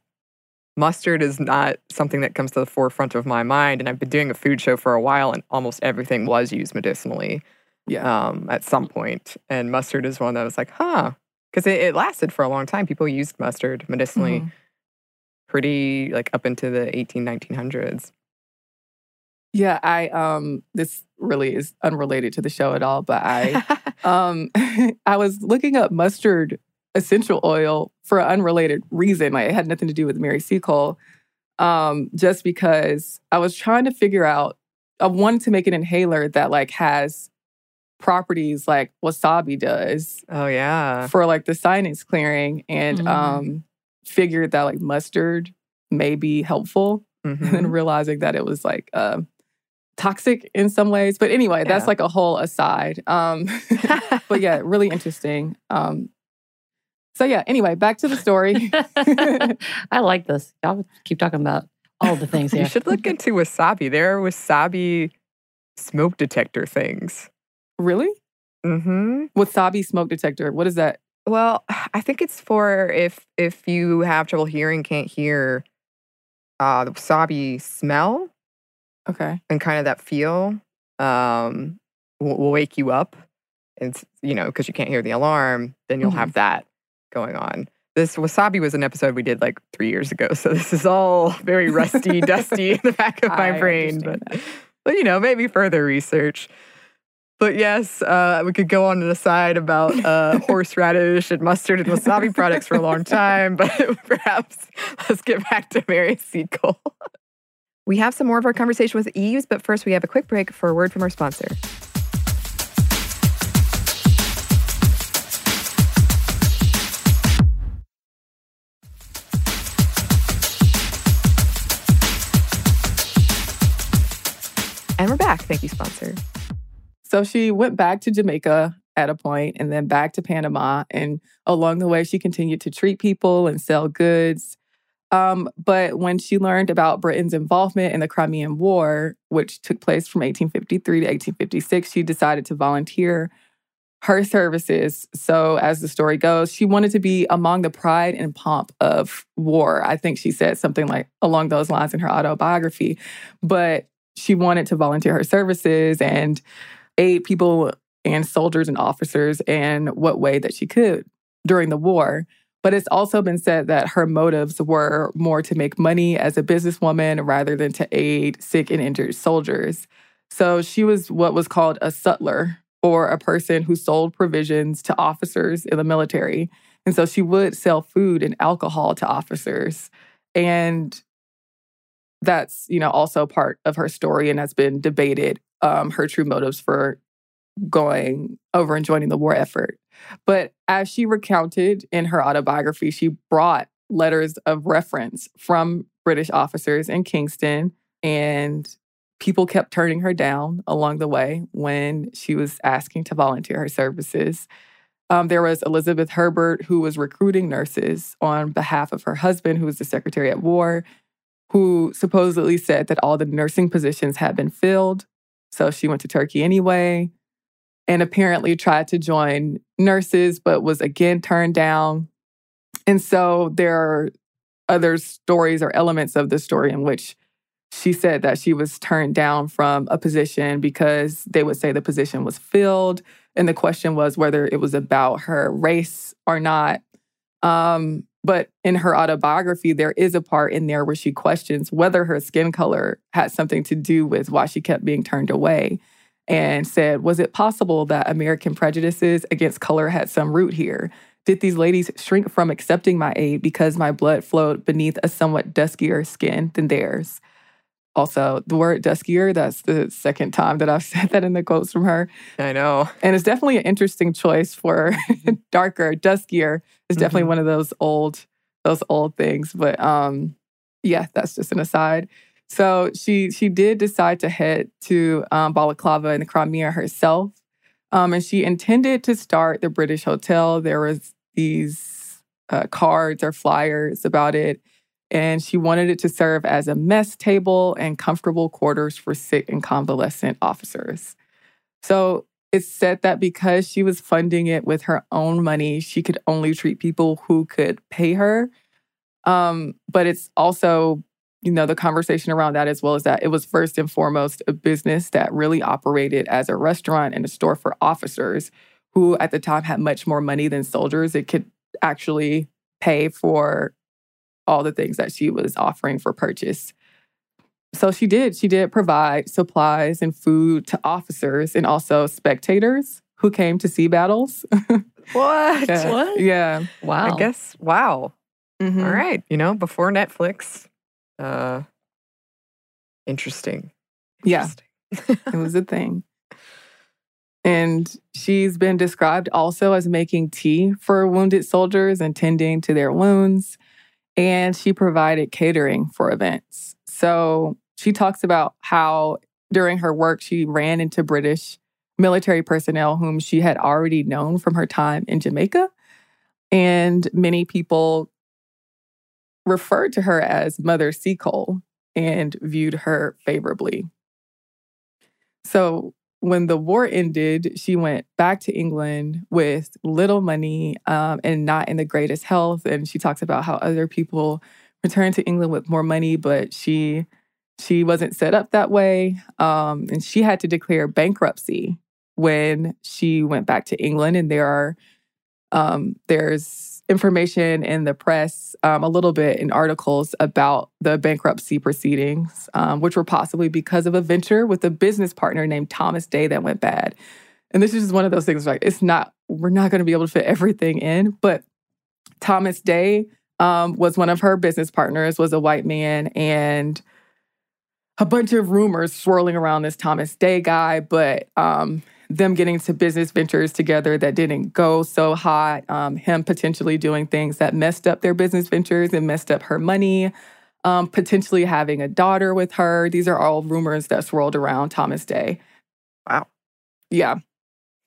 Mustard 0.77 1.21
is 1.23 1.39
not 1.39 1.77
something 1.89 2.21
that 2.21 2.35
comes 2.35 2.51
to 2.51 2.59
the 2.59 2.65
forefront 2.65 3.15
of 3.15 3.25
my 3.25 3.43
mind, 3.43 3.79
and 3.81 3.87
I've 3.87 3.99
been 3.99 4.09
doing 4.09 4.29
a 4.29 4.33
food 4.33 4.59
show 4.59 4.75
for 4.75 4.93
a 4.93 5.01
while, 5.01 5.31
and 5.31 5.41
almost 5.49 5.79
everything 5.81 6.25
was 6.25 6.51
used 6.51 6.75
medicinally. 6.75 7.41
yeah. 7.87 8.27
um, 8.29 8.47
at 8.49 8.63
some 8.63 8.87
point. 8.87 9.37
And 9.47 9.71
mustard 9.71 10.05
is 10.07 10.19
one 10.19 10.33
that 10.33 10.43
was 10.43 10.57
like, 10.57 10.71
huh, 10.71 11.11
because 11.51 11.67
it, 11.67 11.79
it 11.79 11.95
lasted 11.95 12.33
for 12.33 12.43
a 12.43 12.49
long 12.49 12.65
time. 12.65 12.87
People 12.87 13.07
used 13.07 13.39
mustard 13.39 13.85
medicinally 13.87 14.39
Mhm. 14.41 14.51
pretty 15.47 16.09
like 16.11 16.29
up 16.33 16.45
into 16.47 16.69
the 16.71 16.97
18, 16.97 17.23
1900s. 17.23 18.11
Yeah, 19.53 19.79
I 19.83 20.09
um 20.09 20.63
this 20.73 21.03
really 21.17 21.55
is 21.55 21.75
unrelated 21.83 22.33
to 22.33 22.41
the 22.41 22.49
show 22.49 22.73
at 22.73 22.83
all, 22.83 23.01
but 23.03 23.21
I 23.23 23.63
um 24.03 24.49
I 25.05 25.15
was 25.17 25.41
looking 25.41 25.75
up 25.77 25.91
mustard 25.91 26.59
essential 26.95 27.39
oil 27.43 27.91
for 28.03 28.19
an 28.19 28.27
unrelated 28.27 28.81
reason. 28.89 29.33
Like 29.33 29.49
it 29.49 29.53
had 29.53 29.67
nothing 29.67 29.87
to 29.87 29.93
do 29.93 30.05
with 30.05 30.17
Mary 30.17 30.39
Seacole. 30.39 30.97
Um, 31.59 32.09
just 32.15 32.43
because 32.43 33.21
I 33.31 33.37
was 33.37 33.55
trying 33.55 33.85
to 33.85 33.91
figure 33.91 34.25
out 34.25 34.57
I 34.99 35.07
wanted 35.07 35.41
to 35.41 35.51
make 35.51 35.67
an 35.67 35.73
inhaler 35.73 36.27
that 36.29 36.51
like 36.51 36.71
has 36.71 37.29
properties 37.99 38.67
like 38.67 38.91
wasabi 39.03 39.57
does 39.57 40.23
oh, 40.29 40.47
yeah. 40.47 41.07
for 41.07 41.25
like 41.25 41.45
the 41.45 41.55
sinus 41.55 42.03
clearing. 42.03 42.63
And 42.67 42.99
Mm. 42.99 43.07
um 43.07 43.63
figured 44.05 44.51
that 44.51 44.63
like 44.63 44.79
mustard 44.79 45.53
may 45.91 46.15
be 46.15 46.41
helpful 46.43 47.03
and 47.23 47.39
then 47.39 47.67
realizing 47.67 48.19
that 48.19 48.35
it 48.35 48.45
was 48.45 48.63
like 48.63 48.89
uh, 48.93 49.19
toxic 49.97 50.49
in 50.53 50.69
some 50.69 50.89
ways. 50.91 51.17
But 51.17 51.31
anyway, 51.31 51.63
that's 51.63 51.87
like 51.87 51.99
a 51.99 52.07
whole 52.07 52.37
aside. 52.37 53.01
Um, 53.07 53.47
but 54.29 54.41
yeah, 54.41 54.61
really 54.63 54.89
interesting. 54.89 55.57
Um, 55.71 56.09
so 57.15 57.23
yeah, 57.25 57.43
anyway, 57.47 57.75
back 57.75 57.97
to 57.99 58.07
the 58.07 58.17
story. 58.17 58.71
I 59.91 59.99
like 59.99 60.27
this. 60.27 60.53
Y'all 60.63 60.85
keep 61.03 61.19
talking 61.19 61.41
about 61.41 61.67
all 62.01 62.15
the 62.15 62.27
things 62.27 62.53
You 62.53 62.65
should 62.65 62.85
look 62.87 63.05
into 63.07 63.31
wasabi. 63.33 63.89
There 63.89 64.17
are 64.17 64.21
wasabi 64.21 65.11
smoke 65.77 66.17
detector 66.17 66.65
things. 66.65 67.29
really? 67.79 68.09
Mm-hmm. 68.65 69.25
Wasabi 69.37 69.85
smoke 69.85 70.09
detector. 70.09 70.51
What 70.51 70.65
is 70.67 70.75
that? 70.75 70.99
Well, 71.27 71.63
I 71.93 72.01
think 72.01 72.21
it's 72.21 72.39
for 72.41 72.89
if 72.91 73.25
if 73.37 73.67
you 73.67 74.01
have 74.01 74.27
trouble 74.27 74.45
hearing, 74.45 74.83
can't 74.83 75.07
hear 75.07 75.63
uh, 76.59 76.85
the 76.85 76.91
wasabi 76.91 77.61
smell 77.61 78.29
Okay. 79.09 79.39
and 79.49 79.61
kind 79.61 79.77
of 79.79 79.85
that 79.85 80.01
feel 80.01 80.59
um, 80.99 81.77
will, 82.19 82.37
will 82.37 82.51
wake 82.51 82.77
you 82.77 82.89
up. 82.91 83.15
And 83.77 83.89
it's, 83.93 84.05
you 84.23 84.33
know, 84.33 84.45
because 84.45 84.67
you 84.67 84.73
can't 84.73 84.89
hear 84.89 85.01
the 85.03 85.11
alarm, 85.11 85.75
then 85.89 85.99
you'll 86.01 86.11
Mhm. 86.11 86.15
have 86.15 86.33
that 86.33 86.65
going 87.15 87.35
on. 87.35 87.67
This 87.95 88.17
wasabi 88.17 88.59
was 88.59 88.73
an 88.73 88.83
episode 88.83 89.15
we 89.15 89.23
did 89.23 89.41
like 89.41 89.57
three 89.71 89.89
years 89.89 90.11
ago, 90.11 90.27
so 90.33 90.49
this 90.49 90.73
is 90.73 90.85
all 90.85 91.29
very 91.29 91.71
rusty, 91.71 92.19
dusty 92.33 92.73
in 92.73 92.79
the 92.83 92.91
back 92.91 93.23
of 93.23 93.29
my 93.29 93.55
I 93.55 93.59
brain. 93.59 94.01
But, 94.01 94.19
but 94.83 94.95
you 94.95 95.03
know, 95.03 95.19
maybe 95.19 95.47
further 95.47 95.83
research. 95.83 96.49
But 97.39 97.55
yes, 97.55 98.01
uh, 98.01 98.43
we 98.45 98.51
could 98.53 98.67
go 98.69 98.85
on 98.85 99.01
an 99.01 99.09
aside 99.09 99.55
about 99.55 100.03
uh, 100.05 100.39
horseradish 100.47 101.31
and 101.31 101.41
mustard 101.41 101.79
and 101.79 101.89
wasabi 101.89 102.33
products 102.33 102.67
for 102.67 102.75
a 102.75 102.81
long 102.81 103.05
time, 103.05 103.55
but 103.55 103.71
perhaps 104.05 104.67
let's 105.09 105.21
get 105.21 105.41
back 105.49 105.69
to 105.71 105.83
Mary 105.87 106.17
Seacole. 106.17 106.79
We 107.85 107.97
have 107.97 108.13
some 108.13 108.27
more 108.27 108.37
of 108.37 108.45
our 108.45 108.53
conversation 108.53 108.97
with 108.97 109.07
Eves, 109.15 109.45
but 109.45 109.61
first 109.61 109.85
we 109.85 109.93
have 109.93 110.03
a 110.03 110.07
quick 110.07 110.27
break 110.27 110.51
for 110.51 110.69
a 110.69 110.73
word 110.73 110.91
from 110.91 111.01
our 111.01 111.09
sponsor. 111.09 111.47
Thank 125.41 125.63
you, 125.63 125.69
sponsor. 125.69 126.15
So 127.03 127.23
she 127.23 127.51
went 127.51 127.75
back 127.75 128.01
to 128.01 128.11
Jamaica 128.11 128.75
at 128.95 129.09
a 129.09 129.15
point 129.15 129.57
and 129.59 129.71
then 129.71 129.87
back 129.87 130.13
to 130.13 130.21
Panama. 130.21 130.83
And 130.89 131.21
along 131.45 131.79
the 131.79 131.87
way, 131.87 132.03
she 132.03 132.19
continued 132.19 132.61
to 132.61 132.71
treat 132.71 132.99
people 132.99 133.47
and 133.47 133.59
sell 133.59 133.87
goods. 133.87 134.57
Um, 135.11 135.49
but 135.57 135.99
when 135.99 136.17
she 136.17 136.37
learned 136.37 136.69
about 136.69 137.01
Britain's 137.01 137.33
involvement 137.33 137.93
in 137.93 137.99
the 137.99 138.07
Crimean 138.07 138.57
War, 138.57 139.15
which 139.29 139.61
took 139.61 139.79
place 139.79 140.07
from 140.07 140.21
1853 140.21 140.99
to 141.01 141.05
1856, 141.05 141.91
she 141.91 142.03
decided 142.03 142.45
to 142.47 142.55
volunteer 142.55 143.29
her 144.03 144.23
services. 144.23 145.07
So, 145.13 145.57
as 145.57 145.81
the 145.81 145.87
story 145.87 146.17
goes, 146.17 146.51
she 146.51 146.65
wanted 146.65 146.91
to 146.91 146.99
be 146.99 147.25
among 147.29 147.61
the 147.61 147.69
pride 147.69 148.15
and 148.15 148.35
pomp 148.35 148.71
of 148.79 149.25
war. 149.35 149.85
I 149.85 149.97
think 149.97 150.17
she 150.17 150.31
said 150.31 150.57
something 150.57 150.87
like 150.87 151.07
along 151.21 151.49
those 151.49 151.69
lines 151.69 151.93
in 151.93 151.99
her 152.01 152.11
autobiography. 152.11 152.99
But 153.41 153.87
she 154.15 154.35
wanted 154.35 154.67
to 154.67 154.75
volunteer 154.75 155.13
her 155.13 155.23
services 155.23 156.01
and 156.01 156.41
aid 156.97 157.23
people 157.23 157.71
and 158.03 158.25
soldiers 158.25 158.67
and 158.67 158.77
officers 158.77 159.41
in 159.41 159.87
what 159.87 160.19
way 160.19 160.39
that 160.39 160.53
she 160.53 160.67
could 160.67 161.05
during 161.45 161.69
the 161.69 161.77
war. 161.77 162.25
But 162.63 162.73
it's 162.73 162.87
also 162.89 163.21
been 163.21 163.37
said 163.37 163.67
that 163.67 163.89
her 163.89 164.07
motives 164.07 164.59
were 164.59 165.11
more 165.13 165.41
to 165.43 165.55
make 165.55 165.77
money 165.77 166.17
as 166.17 166.37
a 166.37 166.43
businesswoman 166.43 167.25
rather 167.25 167.55
than 167.55 167.71
to 167.73 167.87
aid 167.91 168.41
sick 168.41 168.71
and 168.71 168.81
injured 168.81 169.15
soldiers. 169.15 169.87
So 170.31 170.61
she 170.61 170.83
was 170.83 171.11
what 171.11 171.33
was 171.33 171.47
called 171.47 171.77
a 171.81 171.91
sutler 171.91 172.57
or 172.81 173.07
a 173.07 173.19
person 173.19 173.63
who 173.63 173.75
sold 173.75 174.13
provisions 174.13 174.81
to 174.83 174.97
officers 174.97 175.65
in 175.65 175.77
the 175.77 175.83
military. 175.83 176.49
And 176.85 176.95
so 176.95 177.05
she 177.05 177.21
would 177.21 177.55
sell 177.55 177.81
food 177.81 178.23
and 178.23 178.35
alcohol 178.39 178.95
to 178.95 179.07
officers. 179.07 179.89
And 180.33 180.99
that's, 182.25 182.65
you 182.69 182.79
know, 182.79 182.89
also 182.89 183.25
part 183.25 183.59
of 183.65 183.75
her 183.75 183.87
story 183.87 184.29
and 184.29 184.39
has 184.39 184.53
been 184.53 184.81
debated 184.81 185.39
um, 185.61 185.91
her 185.91 186.07
true 186.07 186.25
motives 186.25 186.59
for 186.59 186.99
going 187.69 188.37
over 188.53 188.75
and 188.75 188.85
joining 188.85 189.09
the 189.09 189.17
war 189.17 189.33
effort. 189.33 189.79
But 190.25 190.53
as 190.67 190.89
she 190.89 191.05
recounted 191.05 191.85
in 191.91 192.05
her 192.05 192.25
autobiography, 192.25 192.91
she 192.91 193.15
brought 193.29 193.69
letters 193.89 194.37
of 194.45 194.65
reference 194.65 195.29
from 195.37 195.85
British 196.03 196.29
officers 196.31 196.89
in 196.89 197.03
Kingston, 197.03 197.71
and 198.03 198.67
people 199.19 199.45
kept 199.45 199.71
turning 199.71 200.01
her 200.01 200.13
down 200.13 200.63
along 200.67 200.97
the 200.97 201.07
way 201.07 201.43
when 201.51 202.11
she 202.13 202.35
was 202.35 202.59
asking 202.63 203.05
to 203.05 203.15
volunteer 203.15 203.59
her 203.59 203.69
services. 203.69 204.47
Um, 205.09 205.27
there 205.27 205.41
was 205.41 205.63
Elizabeth 205.63 206.09
Herbert, 206.09 206.65
who 206.65 206.79
was 206.79 206.97
recruiting 206.97 207.47
nurses 207.47 208.15
on 208.21 208.51
behalf 208.51 208.91
of 208.91 209.03
her 209.03 209.15
husband, 209.15 209.59
who 209.59 209.65
was 209.65 209.77
the 209.77 209.85
Secretary 209.85 210.29
at 210.29 210.41
War, 210.41 210.83
who 211.55 211.93
supposedly 211.95 212.57
said 212.57 212.87
that 212.87 212.99
all 213.01 213.17
the 213.17 213.23
nursing 213.23 213.69
positions 213.69 214.17
had 214.17 214.35
been 214.35 214.49
filled. 214.49 215.05
So 215.53 215.71
she 215.71 215.87
went 215.87 216.01
to 216.01 216.07
Turkey 216.09 216.43
anyway 216.43 217.11
and 217.87 218.01
apparently 218.01 218.57
tried 218.57 218.89
to 218.89 218.99
join 218.99 219.59
nurses, 219.79 220.37
but 220.37 220.63
was 220.63 220.81
again 220.81 221.21
turned 221.21 221.55
down. 221.55 222.09
And 222.85 223.01
so 223.01 223.53
there 223.53 223.77
are 223.77 224.09
other 224.67 224.97
stories 224.97 225.63
or 225.63 225.73
elements 225.73 226.17
of 226.17 226.29
the 226.29 226.39
story 226.39 226.73
in 226.73 226.81
which 226.81 227.15
she 227.71 227.93
said 227.93 228.21
that 228.23 228.37
she 228.37 228.51
was 228.51 228.77
turned 228.77 229.15
down 229.15 229.47
from 229.47 229.87
a 229.89 229.97
position 229.97 230.59
because 230.59 231.23
they 231.23 231.43
would 231.43 231.55
say 231.55 231.71
the 231.71 231.81
position 231.81 232.25
was 232.25 232.37
filled. 232.37 233.01
And 233.33 233.47
the 233.47 233.53
question 233.53 233.95
was 233.95 234.17
whether 234.17 234.45
it 234.45 234.59
was 234.59 234.73
about 234.73 235.21
her 235.21 235.49
race 235.49 236.13
or 236.27 236.41
not. 236.41 236.81
Um, 237.43 238.03
but 238.25 238.49
in 238.63 238.75
her 238.75 238.97
autobiography, 238.97 239.71
there 239.71 239.91
is 239.91 240.15
a 240.15 240.21
part 240.21 240.51
in 240.51 240.67
there 240.67 240.83
where 240.83 240.95
she 240.95 241.11
questions 241.11 241.71
whether 241.71 242.05
her 242.05 242.19
skin 242.19 242.51
color 242.51 242.99
had 243.13 243.31
something 243.31 243.63
to 243.63 243.75
do 243.75 244.05
with 244.07 244.31
why 244.31 244.47
she 244.47 244.61
kept 244.61 244.83
being 244.83 245.03
turned 245.03 245.29
away 245.29 245.79
and 246.27 246.67
said, 246.67 247.03
Was 247.03 247.19
it 247.19 247.33
possible 247.33 247.85
that 247.85 248.09
American 248.09 248.55
prejudices 248.55 249.25
against 249.29 249.59
color 249.59 249.89
had 249.89 250.09
some 250.09 250.33
root 250.33 250.53
here? 250.53 250.91
Did 251.25 251.41
these 251.41 251.57
ladies 251.57 251.91
shrink 251.97 252.29
from 252.31 252.49
accepting 252.49 252.97
my 252.97 253.13
aid 253.15 253.41
because 253.41 253.77
my 253.77 253.91
blood 253.91 254.23
flowed 254.23 254.65
beneath 254.65 254.97
a 255.03 255.07
somewhat 255.07 255.53
duskier 255.53 256.05
skin 256.05 256.51
than 256.55 256.67
theirs? 256.67 257.21
Also, 257.95 258.43
the 258.45 258.55
word 258.57 258.83
duskier, 258.83 259.33
that's 259.33 259.61
the 259.61 259.89
second 259.89 260.31
time 260.31 260.57
that 260.57 260.67
I've 260.69 260.83
said 260.93 261.09
that 261.11 261.23
in 261.23 261.33
the 261.33 261.43
quotes 261.43 261.71
from 261.71 261.85
her. 261.85 262.09
I 262.37 262.51
know. 262.53 262.89
And 263.01 263.15
it's 263.15 263.23
definitely 263.23 263.57
an 263.57 263.63
interesting 263.63 264.11
choice 264.13 264.53
for 264.53 264.91
darker, 265.51 265.93
duskier. 265.93 266.61
It's 266.89 266.99
definitely 266.99 267.23
Mhm. 267.23 267.27
one 267.27 267.39
of 267.39 267.45
those 267.45 267.73
old, 267.79 268.25
those 268.63 268.83
old 268.89 269.15
things. 269.15 269.53
But 269.53 269.79
um, 269.79 270.35
yeah, 270.83 271.07
that's 271.13 271.35
just 271.35 271.51
an 271.51 271.59
aside. 271.59 272.09
So 272.49 272.91
she 272.93 273.31
she 273.31 273.49
did 273.49 273.79
decide 273.79 274.19
to 274.19 274.29
head 274.29 274.69
to 274.81 275.23
um, 275.31 275.53
Balaclava 275.53 276.09
in 276.09 276.19
the 276.19 276.27
Crimea 276.27 276.69
herself, 276.71 277.31
um, 277.91 278.13
and 278.13 278.23
she 278.23 278.43
intended 278.43 279.03
to 279.05 279.15
start 279.15 279.61
the 279.61 279.69
British 279.69 280.03
Hotel. 280.03 280.61
There 280.61 280.81
was 280.81 281.15
these 281.33 282.21
uh, 282.49 282.67
cards 282.67 283.23
or 283.23 283.31
flyers 283.31 284.05
about 284.05 284.35
it, 284.35 284.61
and 285.11 285.41
she 285.41 285.57
wanted 285.57 285.89
it 285.89 285.99
to 285.99 286.09
serve 286.09 286.45
as 286.45 286.67
a 286.67 286.75
mess 286.75 287.15
table 287.15 287.75
and 287.79 287.97
comfortable 287.97 288.49
quarters 288.49 288.97
for 288.97 289.13
sick 289.13 289.49
and 289.49 289.61
convalescent 289.61 290.37
officers. 290.41 291.15
So 291.83 292.25
it's 292.51 292.67
said 292.67 293.01
that 293.01 293.19
because 293.19 293.67
she 293.67 293.83
was 293.83 293.99
funding 293.99 294.47
it 294.47 294.65
with 294.65 294.83
her 294.83 295.05
own 295.11 295.43
money, 295.43 295.79
she 295.79 296.01
could 296.01 296.17
only 296.25 296.53
treat 296.53 296.79
people 296.79 297.21
who 297.27 297.45
could 297.45 297.79
pay 297.89 298.13
her. 298.13 298.49
Um, 299.25 299.75
but 299.91 300.07
it's 300.07 300.29
also, 300.37 301.03
you 301.41 301.51
know, 301.51 301.65
the 301.65 301.75
conversation 301.75 302.31
around 302.31 302.53
that 302.53 302.67
as 302.67 302.81
well 302.81 302.95
as 302.95 303.03
that 303.03 303.23
it 303.23 303.27
was 303.27 303.45
first 303.45 303.77
and 303.77 303.91
foremost 303.91 304.41
a 304.47 304.53
business 304.53 305.09
that 305.11 305.33
really 305.33 305.61
operated 305.61 306.27
as 306.27 306.49
a 306.49 306.55
restaurant 306.55 307.13
and 307.13 307.25
a 307.25 307.27
store 307.27 307.55
for 307.55 307.75
officers 307.81 308.51
who 308.93 309.17
at 309.17 309.31
the 309.31 309.39
time 309.39 309.63
had 309.63 309.79
much 309.79 310.07
more 310.07 310.21
money 310.21 310.47
than 310.47 310.63
soldiers. 310.63 311.13
It 311.13 311.27
could 311.27 311.45
actually 311.81 312.47
pay 312.79 313.09
for 313.09 313.73
all 314.47 314.63
the 314.63 314.71
things 314.71 314.97
that 314.97 315.11
she 315.11 315.29
was 315.29 315.55
offering 315.57 315.99
for 315.99 316.13
purchase. 316.13 316.73
So 317.73 317.91
she 317.91 318.07
did. 318.07 318.35
She 318.35 318.47
did 318.47 318.71
provide 318.71 319.29
supplies 319.29 320.01
and 320.01 320.15
food 320.15 320.65
to 320.67 320.79
officers 320.83 321.55
and 321.55 321.65
also 321.65 322.07
spectators 322.07 323.01
who 323.17 323.29
came 323.31 323.57
to 323.59 323.67
see 323.67 323.87
battles. 323.87 324.45
What? 325.13 325.69
yeah. 325.69 325.91
What? 325.91 326.19
Yeah. 326.19 326.63
Wow. 326.81 327.13
I 327.13 327.19
guess. 327.19 327.55
Wow. 327.59 328.13
Mhm. 328.59 328.83
All 328.83 328.89
right. 328.91 329.23
You 329.29 329.37
know, 329.37 329.53
before 329.53 329.91
Netflix. 329.91 330.67
Uh 331.19 331.61
interesting. 333.05 333.71
Yeah. 334.23 334.47
It 335.07 335.35
was 335.35 335.53
a 335.53 335.61
thing. 335.61 336.03
And 337.43 337.95
she's 338.15 338.57
been 338.57 338.77
described 338.77 339.29
also 339.31 339.73
as 339.73 339.87
making 339.87 340.31
tea 340.31 340.73
for 340.79 341.05
wounded 341.07 341.45
soldiers 341.45 342.01
and 342.01 342.15
tending 342.15 342.61
to 342.61 342.73
their 342.73 342.91
wounds. 342.91 343.57
And 344.17 344.55
she 344.55 344.73
provided 344.73 345.31
catering 345.31 345.87
for 345.87 346.11
events. 346.11 346.75
So 346.87 347.57
she 347.77 347.91
talks 347.91 348.23
about 348.23 348.55
how 348.61 349.17
during 349.51 349.79
her 349.79 349.93
work, 349.93 350.21
she 350.21 350.45
ran 350.45 350.79
into 350.81 351.03
British 351.03 351.59
military 351.97 352.41
personnel 352.41 352.97
whom 352.97 353.19
she 353.19 353.41
had 353.41 353.57
already 353.57 354.03
known 354.03 354.37
from 354.37 354.55
her 354.55 354.65
time 354.65 355.05
in 355.07 355.19
Jamaica. 355.19 355.69
And 356.51 357.07
many 357.13 357.45
people 357.45 358.11
referred 359.45 359.93
to 359.93 360.01
her 360.01 360.21
as 360.21 360.59
Mother 360.59 360.91
Seacole 360.91 361.61
and 361.95 362.35
viewed 362.41 362.73
her 362.73 363.15
favorably. 363.25 363.85
So 365.43 365.93
when 366.25 366.47
the 366.47 366.57
war 366.57 366.87
ended, 366.87 367.59
she 367.59 367.75
went 367.75 368.07
back 368.17 368.39
to 368.41 368.51
England 368.51 369.27
with 369.29 369.77
little 369.83 370.21
money 370.21 370.75
um, 370.87 371.19
and 371.23 371.45
not 371.45 371.69
in 371.69 371.77
the 371.77 371.85
greatest 371.85 372.23
health. 372.23 372.65
And 372.65 372.87
she 372.87 372.97
talks 372.97 373.21
about 373.21 373.43
how 373.43 373.55
other 373.57 373.87
people 373.87 374.41
returned 374.83 375.13
to 375.15 375.23
England 375.23 375.51
with 375.51 375.69
more 375.69 375.83
money, 375.83 376.15
but 376.15 376.51
she 376.51 377.05
she 377.59 377.83
wasn't 377.83 378.15
set 378.15 378.33
up 378.33 378.51
that 378.51 378.69
way, 378.69 379.15
um, 379.39 379.85
and 379.89 380.03
she 380.03 380.23
had 380.23 380.41
to 380.41 380.47
declare 380.47 380.87
bankruptcy 380.87 381.77
when 382.15 382.75
she 382.81 383.23
went 383.23 383.45
back 383.45 383.65
to 383.65 383.77
England. 383.77 384.17
And 384.17 384.29
there 384.29 384.47
are 384.47 384.75
um, 385.51 385.95
there's 386.07 386.74
information 386.87 387.63
in 387.63 387.83
the 387.83 387.93
press 387.93 388.55
um, 388.63 388.83
a 388.83 388.89
little 388.89 389.13
bit 389.13 389.39
in 389.39 389.51
articles 389.51 390.13
about 390.19 390.69
the 390.81 390.97
bankruptcy 390.97 391.57
proceedings, 391.57 392.49
um, 392.53 392.79
which 392.79 392.95
were 392.95 393.03
possibly 393.03 393.47
because 393.47 393.85
of 393.85 393.95
a 393.95 394.01
venture 394.01 394.45
with 394.45 394.63
a 394.63 394.69
business 394.69 395.13
partner 395.13 395.47
named 395.47 395.69
Thomas 395.69 396.05
Day 396.05 396.27
that 396.27 396.43
went 396.43 396.61
bad. 396.61 396.95
And 397.51 397.63
this 397.63 397.73
is 397.73 397.83
just 397.83 397.93
one 397.93 398.05
of 398.05 398.11
those 398.11 398.25
things 398.25 398.45
like 398.45 398.59
it's 398.61 398.81
not, 398.81 399.13
we're 399.27 399.49
not 399.49 399.71
going 399.71 399.79
to 399.79 399.85
be 399.85 399.93
able 399.93 400.05
to 400.05 400.11
fit 400.11 400.25
everything 400.25 400.77
in, 400.77 401.11
but 401.21 401.43
Thomas 402.19 402.61
Day 402.61 403.07
um, 403.39 403.73
was 403.73 403.97
one 403.97 404.09
of 404.09 404.21
her 404.21 404.37
business 404.37 404.69
partners, 404.69 405.17
was 405.17 405.33
a 405.33 405.39
white 405.39 405.65
man, 405.65 406.07
and 406.07 406.81
a 407.97 408.05
bunch 408.05 408.33
of 408.33 408.49
rumors 408.49 408.93
swirling 408.93 409.35
around 409.35 409.61
this 409.61 409.75
Thomas 409.75 410.15
Day 410.15 410.41
guy, 410.41 410.81
but 410.81 411.29
um, 411.37 411.81
them 412.09 412.33
getting 412.33 412.59
to 412.59 412.73
business 412.73 413.11
ventures 413.11 413.51
together 413.51 413.97
that 413.97 414.15
didn't 414.15 414.53
go 414.53 414.83
so 414.83 415.15
hot, 415.15 415.67
um, 415.69 415.95
him 415.95 416.23
potentially 416.23 416.77
doing 416.77 417.07
things 417.07 417.37
that 417.37 417.53
messed 417.53 417.87
up 417.87 418.01
their 418.01 418.13
business 418.13 418.47
ventures 418.47 418.93
and 418.93 419.07
messed 419.07 419.31
up 419.31 419.43
her 419.43 419.59
money, 419.59 420.11
um, 420.63 420.87
potentially 420.87 421.45
having 421.45 421.81
a 421.81 421.87
daughter 421.87 422.33
with 422.33 422.53
her. 422.53 422.89
These 422.89 423.07
are 423.07 423.19
all 423.19 423.43
rumors 423.43 423.87
that 423.87 424.03
swirled 424.03 424.35
around 424.35 424.69
Thomas 424.69 425.05
Day. 425.05 425.39
Wow. 426.09 426.27
Yeah. 426.91 427.15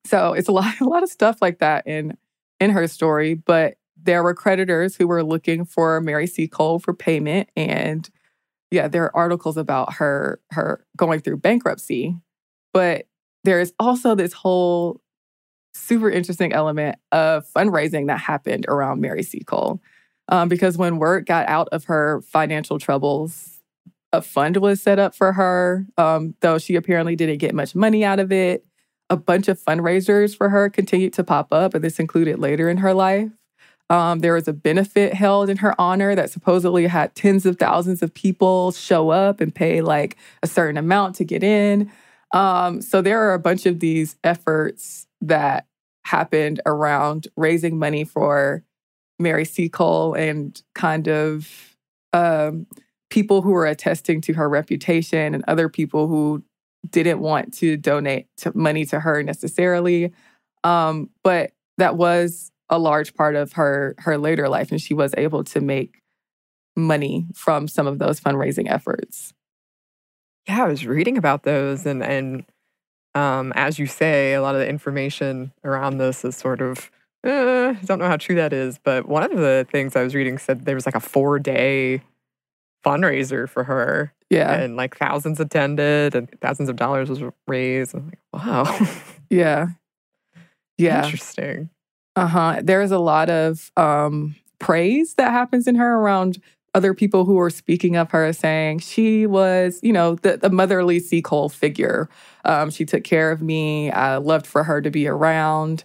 So 0.07 0.33
it's 0.33 0.49
a 0.49 0.53
lot, 0.59 0.81
a 0.81 0.85
lot 0.85 1.03
of 1.03 1.09
stuff 1.09 1.39
like 1.41 1.59
that 1.59 1.87
in 1.87 2.17
in 2.61 2.71
her 2.71 2.89
story, 2.89 3.35
but 3.35 3.77
there 4.01 4.23
were 4.23 4.35
creditors 4.35 4.97
who 4.97 5.07
were 5.07 5.23
looking 5.23 5.65
for 5.65 6.01
Mary 6.01 6.27
Seacole 6.27 6.81
for 6.81 6.93
payment 6.93 7.49
and 7.57 8.09
yeah, 8.71 8.89
there 8.89 9.05
are 9.05 9.17
articles 9.17 9.57
about 9.57 9.95
her 9.95 10.41
her 10.51 10.85
going 10.97 11.21
through 11.21 11.39
bankruptcy. 11.39 12.17
But 12.73 13.07
there 13.49 13.61
is 13.61 13.73
also 13.79 14.15
this 14.15 14.35
whole 14.35 15.01
super 15.73 16.11
interesting 16.11 16.53
element 16.53 16.99
of 17.13 17.47
fundraising 17.57 18.09
that 18.09 18.21
happened 18.21 18.67
around 18.69 19.01
Mary 19.01 19.23
Seacole. 19.23 19.81
Um, 20.29 20.51
because 20.51 20.77
when 20.77 20.99
word 20.99 21.25
got 21.25 21.49
out 21.49 21.69
of 21.73 21.85
her 21.85 22.21
financial 22.21 22.79
troubles, 22.79 23.61
a 24.13 24.21
fund 24.21 24.59
was 24.59 24.83
set 24.83 24.99
up 24.99 25.15
for 25.15 25.33
her, 25.33 25.87
um, 25.97 26.35
though 26.41 26.59
she 26.59 26.75
apparently 26.75 27.17
didn't 27.17 27.39
get 27.39 27.55
much 27.55 27.75
money 27.75 28.05
out 28.05 28.21
of 28.21 28.31
it. 28.31 28.67
A 29.09 29.17
bunch 29.17 29.49
of 29.49 29.59
fundraisers 29.59 30.37
for 30.37 30.51
her 30.51 30.69
continued 30.69 31.15
to 31.15 31.25
pop 31.25 31.51
up, 31.51 31.73
and 31.73 31.83
this 31.83 31.99
included 31.99 32.39
later 32.39 32.69
in 32.69 32.77
her 32.77 32.93
life. 32.93 33.31
Um, 33.89 34.19
there 34.19 34.35
was 34.35 34.47
a 34.47 34.53
benefit 34.53 35.15
held 35.15 35.49
in 35.49 35.57
her 35.59 35.75
honor 35.81 36.15
that 36.15 36.29
supposedly 36.29 36.87
had 36.87 37.15
tens 37.15 37.47
of 37.47 37.57
thousands 37.57 38.03
of 38.03 38.13
people 38.13 38.73
show 38.73 39.09
up 39.09 39.41
and 39.41 39.55
pay 39.55 39.81
like 39.81 40.19
a 40.43 40.47
certain 40.47 40.77
amount 40.77 41.15
to 41.17 41.25
get 41.25 41.43
in. 41.43 41.91
Um, 42.33 42.83
so 42.83 43.01
there 43.01 43.21
are 43.21 43.35
a 43.35 43.39
bunch 43.39 43.67
of 43.67 43.81
these 43.81 44.17
efforts 44.23 45.07
that 45.21 45.67
happened 46.05 46.61
around 46.67 47.29
raising 47.37 47.79
money 47.79 48.05
for 48.05 48.65
Mary 49.19 49.45
Seacole 49.45 50.15
and 50.15 50.61
kind 50.75 51.09
of 51.09 51.77
um, 52.13 52.67
people 53.11 53.43
who 53.43 53.51
were 53.51 53.67
attesting 53.67 54.21
to 54.23 54.33
her 54.35 54.49
reputation 54.49 55.35
and 55.35 55.45
other 55.49 55.69
people 55.69 56.09
who 56.09 56.43
didn't 56.89 57.21
want 57.21 57.53
to 57.55 57.77
donate 57.77 58.27
to 58.39 58.57
money 58.57 58.85
to 58.87 59.01
her 59.01 59.23
necessarily. 59.23 60.13
Um, 60.65 61.11
but 61.25 61.53
that 61.79 61.97
was 61.97 62.51
a 62.71 62.79
large 62.79 63.15
part 63.15 63.35
of 63.35 63.53
her 63.53 63.95
her 63.99 64.19
later 64.19 64.49
life, 64.49 64.71
and 64.71 64.81
she 64.81 64.95
was 64.95 65.15
able 65.17 65.45
to 65.45 65.61
make 65.61 66.03
money 66.77 67.27
from 67.35 67.67
some 67.67 67.87
of 67.87 67.99
those 67.99 68.21
fundraising 68.21 68.71
efforts 68.71 69.33
yeah, 70.49 70.65
I 70.65 70.69
was 70.69 70.87
reading 70.87 71.19
about 71.19 71.43
those, 71.43 71.85
and 71.85 72.03
and 72.03 72.45
um, 73.15 73.53
as 73.55 73.79
you 73.79 73.87
say, 73.87 74.35
a 74.35 74.43
lot 74.43 74.55
of 74.55 74.61
the 74.61 74.69
information 74.69 75.53
around 75.63 75.99
this 75.99 76.25
is 76.25 76.37
sort 76.37 76.61
of 76.61 76.91
uh, 77.25 77.75
I 77.81 77.85
don't 77.85 77.99
know 77.99 78.07
how 78.07 78.17
true 78.17 78.37
that 78.37 78.53
is, 78.53 78.79
but 78.79 79.07
one 79.07 79.23
of 79.23 79.33
the 79.33 79.67
things 79.71 79.95
I 79.95 80.03
was 80.03 80.15
reading 80.15 80.39
said 80.39 80.65
there 80.65 80.75
was 80.75 80.87
like 80.87 80.95
a 80.95 81.01
four 81.01 81.39
day 81.39 82.03
fundraiser 82.85 83.49
for 83.49 83.65
her. 83.65 84.13
Yeah, 84.31 84.55
and 84.55 84.77
like 84.77 84.97
thousands 84.97 85.39
attended, 85.41 86.15
and 86.15 86.29
thousands 86.41 86.69
of 86.69 86.77
dollars 86.77 87.11
was 87.11 87.23
raised. 87.47 87.95
I'm 87.95 88.07
like, 88.07 88.19
wow. 88.33 88.87
Yeah, 89.31 89.67
yeah, 90.79 91.05
interesting. 91.05 91.69
Uh 92.17 92.27
huh. 92.27 92.61
There's 92.63 92.91
a 92.91 92.99
lot 92.99 93.29
of 93.29 93.71
um, 93.77 94.37
praise 94.59 95.15
that 95.15 95.33
happens 95.33 95.67
in 95.67 95.75
her 95.75 95.97
around 95.97 96.41
other 96.79 96.95
people 96.95 97.25
who 97.25 97.35
were 97.35 97.51
speaking 97.51 97.97
of 97.97 98.09
her 98.13 98.33
saying 98.33 98.79
she 98.79 99.27
was, 99.27 99.81
you 99.83 99.93
know, 99.93 100.15
the, 100.15 100.37
the 100.37 100.49
motherly 100.49 101.01
Seacole 101.01 101.49
figure. 101.49 102.09
Um, 102.45 102.71
she 102.71 102.85
took 102.85 103.03
care 103.03 103.33
of 103.33 103.43
me. 103.43 103.91
I 103.91 104.19
loved 104.19 104.47
for 104.47 104.63
her 104.63 104.81
to 104.81 104.89
be 104.89 105.09
around. 105.09 105.83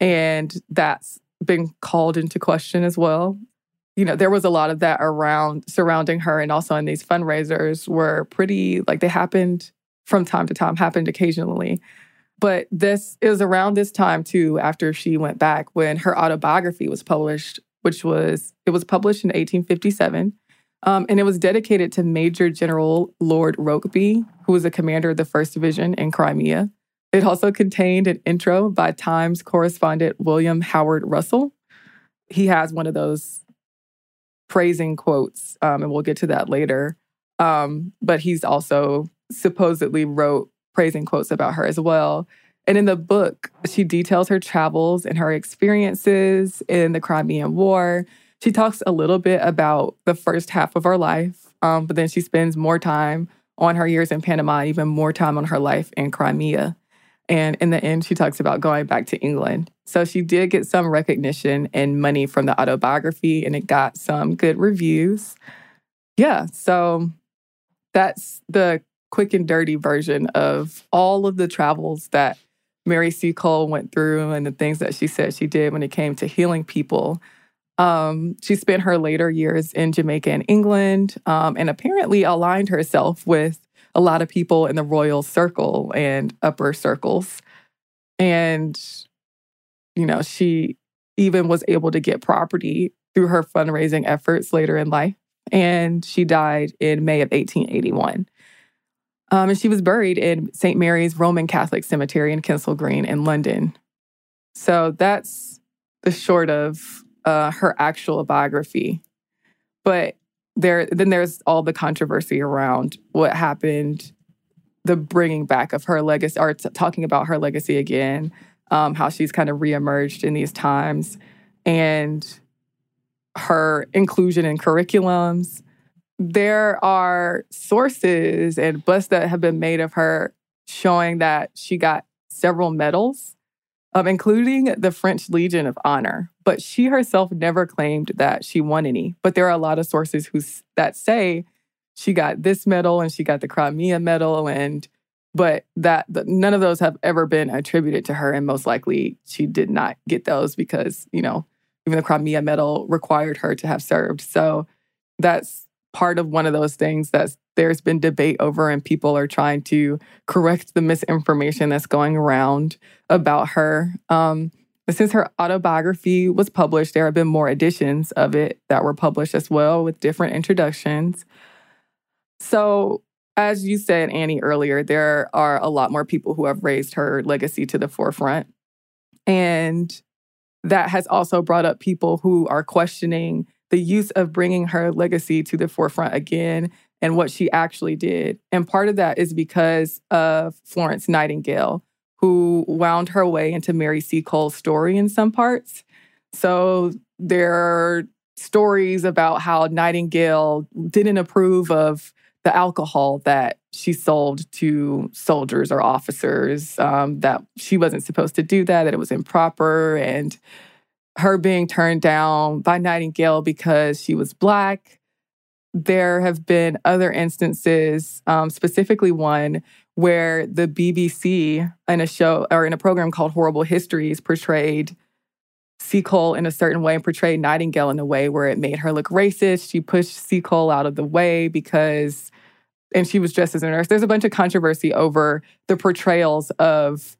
And 0.00 0.56
that's 0.70 1.20
been 1.44 1.74
called 1.82 2.16
into 2.16 2.38
question 2.38 2.84
as 2.84 2.96
well. 2.96 3.38
You 3.96 4.06
know, 4.06 4.16
there 4.16 4.30
was 4.30 4.46
a 4.46 4.50
lot 4.50 4.70
of 4.70 4.78
that 4.78 4.96
around 5.02 5.64
surrounding 5.68 6.20
her 6.20 6.40
and 6.40 6.50
also 6.50 6.74
in 6.76 6.86
these 6.86 7.04
fundraisers 7.04 7.86
were 7.86 8.24
pretty 8.30 8.80
like 8.88 9.00
they 9.00 9.08
happened 9.08 9.70
from 10.06 10.24
time 10.24 10.46
to 10.46 10.54
time, 10.54 10.76
happened 10.76 11.06
occasionally. 11.06 11.82
But 12.38 12.66
this 12.70 13.18
is 13.20 13.42
around 13.42 13.74
this 13.74 13.92
time 13.92 14.24
too, 14.24 14.58
after 14.58 14.94
she 14.94 15.18
went 15.18 15.38
back, 15.38 15.68
when 15.74 15.98
her 15.98 16.18
autobiography 16.18 16.88
was 16.88 17.02
published 17.02 17.60
which 17.82 18.04
was 18.04 18.52
it 18.66 18.70
was 18.70 18.84
published 18.84 19.24
in 19.24 19.28
1857. 19.28 20.32
Um, 20.82 21.04
and 21.08 21.20
it 21.20 21.24
was 21.24 21.38
dedicated 21.38 21.92
to 21.92 22.02
Major 22.02 22.48
General 22.48 23.14
Lord 23.20 23.56
Rokeby, 23.56 24.24
who 24.46 24.52
was 24.52 24.64
a 24.64 24.70
commander 24.70 25.10
of 25.10 25.18
the 25.18 25.24
1st 25.24 25.52
Division 25.52 25.94
in 25.94 26.10
Crimea. 26.10 26.70
It 27.12 27.24
also 27.24 27.52
contained 27.52 28.06
an 28.06 28.20
intro 28.24 28.70
by 28.70 28.92
Times 28.92 29.42
correspondent 29.42 30.16
William 30.18 30.60
Howard 30.60 31.02
Russell. 31.06 31.52
He 32.28 32.46
has 32.46 32.72
one 32.72 32.86
of 32.86 32.94
those 32.94 33.44
praising 34.48 34.96
quotes, 34.96 35.56
um, 35.60 35.82
and 35.82 35.92
we'll 35.92 36.02
get 36.02 36.16
to 36.18 36.26
that 36.28 36.48
later. 36.48 36.96
Um, 37.38 37.92
but 38.00 38.20
he's 38.20 38.44
also 38.44 39.08
supposedly 39.30 40.04
wrote 40.04 40.50
praising 40.74 41.04
quotes 41.04 41.30
about 41.30 41.54
her 41.54 41.66
as 41.66 41.80
well. 41.80 42.28
And 42.66 42.78
in 42.78 42.84
the 42.84 42.96
book, 42.96 43.50
she 43.66 43.84
details 43.84 44.28
her 44.28 44.38
travels 44.38 45.04
and 45.04 45.18
her 45.18 45.32
experiences 45.32 46.62
in 46.68 46.92
the 46.92 47.00
Crimean 47.00 47.54
War. 47.54 48.06
She 48.42 48.52
talks 48.52 48.82
a 48.86 48.92
little 48.92 49.18
bit 49.18 49.40
about 49.42 49.96
the 50.04 50.14
first 50.14 50.50
half 50.50 50.76
of 50.76 50.84
her 50.84 50.96
life, 50.96 51.52
um, 51.62 51.86
but 51.86 51.96
then 51.96 52.08
she 52.08 52.20
spends 52.20 52.56
more 52.56 52.78
time 52.78 53.28
on 53.58 53.76
her 53.76 53.86
years 53.86 54.10
in 54.10 54.22
Panama, 54.22 54.64
even 54.64 54.88
more 54.88 55.12
time 55.12 55.36
on 55.36 55.44
her 55.44 55.58
life 55.58 55.90
in 55.96 56.10
Crimea. 56.10 56.76
And 57.28 57.56
in 57.60 57.70
the 57.70 57.82
end, 57.84 58.04
she 58.04 58.14
talks 58.14 58.40
about 58.40 58.60
going 58.60 58.86
back 58.86 59.06
to 59.08 59.18
England. 59.18 59.70
So 59.86 60.04
she 60.04 60.22
did 60.22 60.50
get 60.50 60.66
some 60.66 60.86
recognition 60.86 61.68
and 61.72 62.00
money 62.00 62.26
from 62.26 62.46
the 62.46 62.60
autobiography, 62.60 63.44
and 63.44 63.54
it 63.54 63.66
got 63.66 63.96
some 63.96 64.34
good 64.34 64.58
reviews. 64.58 65.36
Yeah, 66.16 66.46
so 66.46 67.10
that's 67.92 68.42
the 68.48 68.82
quick 69.10 69.34
and 69.34 69.46
dirty 69.46 69.74
version 69.74 70.26
of 70.28 70.86
all 70.92 71.26
of 71.26 71.36
the 71.36 71.48
travels 71.48 72.08
that 72.08 72.38
Mary 72.90 73.10
Seacole 73.10 73.68
went 73.68 73.92
through 73.92 74.32
and 74.32 74.44
the 74.44 74.50
things 74.50 74.80
that 74.80 74.94
she 74.94 75.06
said 75.06 75.32
she 75.32 75.46
did 75.46 75.72
when 75.72 75.82
it 75.82 75.92
came 75.92 76.14
to 76.16 76.26
healing 76.26 76.64
people. 76.64 77.22
Um, 77.78 78.36
she 78.42 78.56
spent 78.56 78.82
her 78.82 78.98
later 78.98 79.30
years 79.30 79.72
in 79.72 79.92
Jamaica 79.92 80.30
and 80.30 80.44
England 80.48 81.14
um, 81.24 81.56
and 81.56 81.70
apparently 81.70 82.24
aligned 82.24 82.68
herself 82.68 83.26
with 83.26 83.58
a 83.94 84.00
lot 84.00 84.22
of 84.22 84.28
people 84.28 84.66
in 84.66 84.74
the 84.76 84.82
royal 84.82 85.22
circle 85.22 85.92
and 85.94 86.36
upper 86.42 86.72
circles. 86.72 87.40
And, 88.18 88.78
you 89.94 90.04
know, 90.04 90.20
she 90.20 90.76
even 91.16 91.46
was 91.46 91.62
able 91.68 91.92
to 91.92 92.00
get 92.00 92.20
property 92.20 92.92
through 93.14 93.28
her 93.28 93.44
fundraising 93.44 94.02
efforts 94.04 94.52
later 94.52 94.76
in 94.76 94.90
life. 94.90 95.14
And 95.52 96.04
she 96.04 96.24
died 96.24 96.72
in 96.80 97.04
May 97.04 97.20
of 97.20 97.30
1881. 97.30 98.26
Um, 99.30 99.50
and 99.50 99.58
she 99.58 99.68
was 99.68 99.80
buried 99.80 100.18
in 100.18 100.52
St. 100.52 100.78
Mary's 100.78 101.18
Roman 101.18 101.46
Catholic 101.46 101.84
Cemetery 101.84 102.32
in 102.32 102.42
Kensal 102.42 102.76
Green 102.76 103.04
in 103.04 103.24
London. 103.24 103.76
So 104.54 104.90
that's 104.90 105.60
the 106.02 106.10
short 106.10 106.50
of 106.50 107.04
uh, 107.24 107.50
her 107.52 107.76
actual 107.78 108.24
biography. 108.24 109.00
But 109.84 110.16
there, 110.56 110.86
then 110.86 111.10
there's 111.10 111.40
all 111.46 111.62
the 111.62 111.72
controversy 111.72 112.40
around 112.40 112.98
what 113.12 113.34
happened, 113.34 114.12
the 114.84 114.96
bringing 114.96 115.46
back 115.46 115.72
of 115.72 115.84
her 115.84 116.02
legacy, 116.02 116.38
or 116.38 116.54
t- 116.54 116.68
talking 116.70 117.04
about 117.04 117.26
her 117.26 117.38
legacy 117.38 117.76
again, 117.76 118.32
um, 118.70 118.94
how 118.94 119.08
she's 119.08 119.32
kind 119.32 119.48
of 119.48 119.58
reemerged 119.58 120.24
in 120.24 120.34
these 120.34 120.52
times, 120.52 121.18
and 121.64 122.40
her 123.36 123.86
inclusion 123.92 124.44
in 124.44 124.58
curriculums. 124.58 125.62
There 126.22 126.82
are 126.84 127.46
sources 127.50 128.58
and 128.58 128.84
busts 128.84 129.08
that 129.08 129.26
have 129.30 129.40
been 129.40 129.58
made 129.58 129.80
of 129.80 129.94
her 129.94 130.34
showing 130.68 131.16
that 131.18 131.50
she 131.54 131.78
got 131.78 132.04
several 132.28 132.70
medals, 132.70 133.36
um, 133.94 134.06
including 134.06 134.66
the 134.76 134.90
French 134.90 135.30
Legion 135.30 135.66
of 135.66 135.78
Honor. 135.82 136.30
But 136.44 136.60
she 136.60 136.86
herself 136.86 137.32
never 137.32 137.66
claimed 137.66 138.12
that 138.16 138.44
she 138.44 138.60
won 138.60 138.84
any. 138.84 139.14
But 139.22 139.34
there 139.34 139.46
are 139.46 139.50
a 139.50 139.56
lot 139.56 139.78
of 139.78 139.86
sources 139.86 140.26
who 140.26 140.42
that 140.76 140.94
say 140.94 141.46
she 141.96 142.12
got 142.12 142.42
this 142.42 142.66
medal 142.66 143.00
and 143.00 143.10
she 143.10 143.24
got 143.24 143.40
the 143.40 143.48
Crimea 143.48 143.98
medal, 143.98 144.46
and 144.46 144.86
but 145.34 145.64
that 145.76 146.04
none 146.26 146.52
of 146.52 146.60
those 146.60 146.80
have 146.80 146.98
ever 147.02 147.24
been 147.24 147.48
attributed 147.48 148.04
to 148.04 148.14
her, 148.14 148.30
and 148.30 148.44
most 148.44 148.66
likely 148.66 149.16
she 149.24 149.46
did 149.46 149.70
not 149.70 149.96
get 150.06 150.26
those 150.26 150.54
because 150.54 151.06
you 151.12 151.22
know 151.22 151.46
even 151.86 151.96
the 151.96 152.02
Crimea 152.02 152.42
medal 152.42 152.86
required 152.88 153.38
her 153.38 153.54
to 153.54 153.66
have 153.66 153.82
served. 153.82 154.20
So 154.20 154.66
that's 155.18 155.66
part 155.92 156.18
of 156.18 156.28
one 156.28 156.46
of 156.46 156.52
those 156.52 156.76
things 156.76 157.10
that 157.10 157.30
there's 157.56 157.80
been 157.80 158.00
debate 158.00 158.36
over, 158.40 158.70
and 158.70 158.84
people 158.84 159.16
are 159.16 159.26
trying 159.26 159.62
to 159.62 159.98
correct 160.26 160.74
the 160.74 160.82
misinformation 160.82 161.68
that's 161.68 161.86
going 161.86 162.16
around 162.16 162.76
about 163.08 163.50
her. 163.50 163.94
Um, 164.08 164.50
since 164.88 165.12
her 165.12 165.30
autobiography 165.40 166.28
was 166.28 166.48
published, 166.48 166.94
there 166.94 167.04
have 167.04 167.14
been 167.14 167.26
more 167.26 167.48
editions 167.48 168.12
of 168.12 168.34
it 168.34 168.60
that 168.68 168.82
were 168.82 168.94
published 168.94 169.34
as 169.34 169.50
well 169.50 169.84
with 169.84 170.00
different 170.00 170.34
introductions. 170.34 171.24
So, 172.40 173.02
as 173.36 173.66
you 173.66 173.78
said, 173.78 174.10
Annie, 174.10 174.40
earlier, 174.40 174.82
there 174.82 175.30
are 175.32 175.62
a 175.62 175.68
lot 175.68 175.92
more 175.92 176.04
people 176.04 176.34
who 176.34 176.46
have 176.46 176.64
raised 176.64 176.94
her 176.94 177.22
legacy 177.22 177.66
to 177.66 177.78
the 177.78 177.88
forefront. 177.88 178.48
And 179.26 180.02
that 180.64 180.90
has 180.90 181.06
also 181.06 181.40
brought 181.42 181.64
up 181.64 181.80
people 181.80 182.18
who 182.18 182.46
are 182.48 182.64
questioning 182.64 183.46
the 183.70 183.80
use 183.80 184.10
of 184.12 184.32
bringing 184.32 184.66
her 184.68 184.92
legacy 184.92 185.42
to 185.44 185.56
the 185.56 185.68
forefront 185.68 186.14
again 186.14 186.70
and 187.02 187.16
what 187.16 187.30
she 187.30 187.50
actually 187.50 187.96
did. 187.96 188.38
And 188.52 188.68
part 188.68 188.88
of 188.88 188.96
that 188.96 189.18
is 189.18 189.32
because 189.32 190.00
of 190.10 190.54
Florence 190.64 191.08
Nightingale, 191.08 191.82
who 192.16 192.64
wound 192.68 193.10
her 193.10 193.26
way 193.26 193.52
into 193.52 193.72
Mary 193.72 194.00
Seacole's 194.00 194.54
story 194.54 194.96
in 194.96 195.08
some 195.08 195.32
parts. 195.32 195.84
So 196.32 196.92
there 197.18 197.54
are 197.54 198.04
stories 198.36 199.04
about 199.04 199.40
how 199.40 199.66
Nightingale 199.70 200.66
didn't 200.88 201.18
approve 201.18 201.70
of 201.70 202.12
the 202.42 202.54
alcohol 202.56 203.18
that 203.24 203.58
she 203.72 203.92
sold 203.92 204.50
to 204.52 205.10
soldiers 205.12 205.70
or 205.70 205.82
officers, 205.82 206.78
um, 206.78 207.20
that 207.20 207.42
she 207.56 207.76
wasn't 207.76 208.02
supposed 208.02 208.34
to 208.34 208.42
do 208.42 208.64
that, 208.64 208.84
that 208.84 208.94
it 208.94 208.98
was 208.98 209.10
improper, 209.10 209.96
and 209.96 210.38
her 211.20 211.38
being 211.38 211.66
turned 211.66 212.02
down 212.02 212.60
by 212.60 212.78
Nightingale 212.78 213.42
because 213.42 214.02
she 214.02 214.14
was 214.14 214.32
Black. 214.32 214.98
There 215.72 216.20
have 216.20 216.44
been 216.44 216.78
other 216.84 217.12
instances, 217.12 218.22
um, 218.26 218.50
specifically 218.50 219.12
one 219.12 219.62
where 219.94 220.46
the 220.46 220.66
BBC 220.66 221.72
in 221.88 222.00
a 222.00 222.06
show 222.06 222.46
or 222.50 222.66
in 222.66 222.72
a 222.72 222.78
program 222.78 223.10
called 223.10 223.32
Horrible 223.32 223.62
Histories 223.62 224.20
portrayed 224.20 224.96
Seacole 225.78 226.34
in 226.34 226.46
a 226.46 226.50
certain 226.50 226.82
way 226.82 226.94
and 226.94 227.04
portrayed 227.04 227.40
Nightingale 227.40 227.90
in 227.90 227.98
a 227.98 228.04
way 228.04 228.28
where 228.28 228.46
it 228.46 228.58
made 228.58 228.78
her 228.78 228.92
look 228.92 229.08
racist. 229.08 229.70
She 229.70 229.80
pushed 229.80 230.14
Seacole 230.14 230.70
out 230.70 230.86
of 230.86 230.94
the 230.94 231.04
way 231.04 231.48
because, 231.48 232.30
and 232.94 233.06
she 233.06 233.18
was 233.18 233.32
dressed 233.32 233.54
as 233.54 233.62
a 233.62 233.70
nurse. 233.70 233.86
There's 233.86 234.02
a 234.02 234.08
bunch 234.08 234.24
of 234.24 234.30
controversy 234.30 234.92
over 234.92 235.42
the 235.68 235.76
portrayals 235.76 236.50
of 236.52 237.16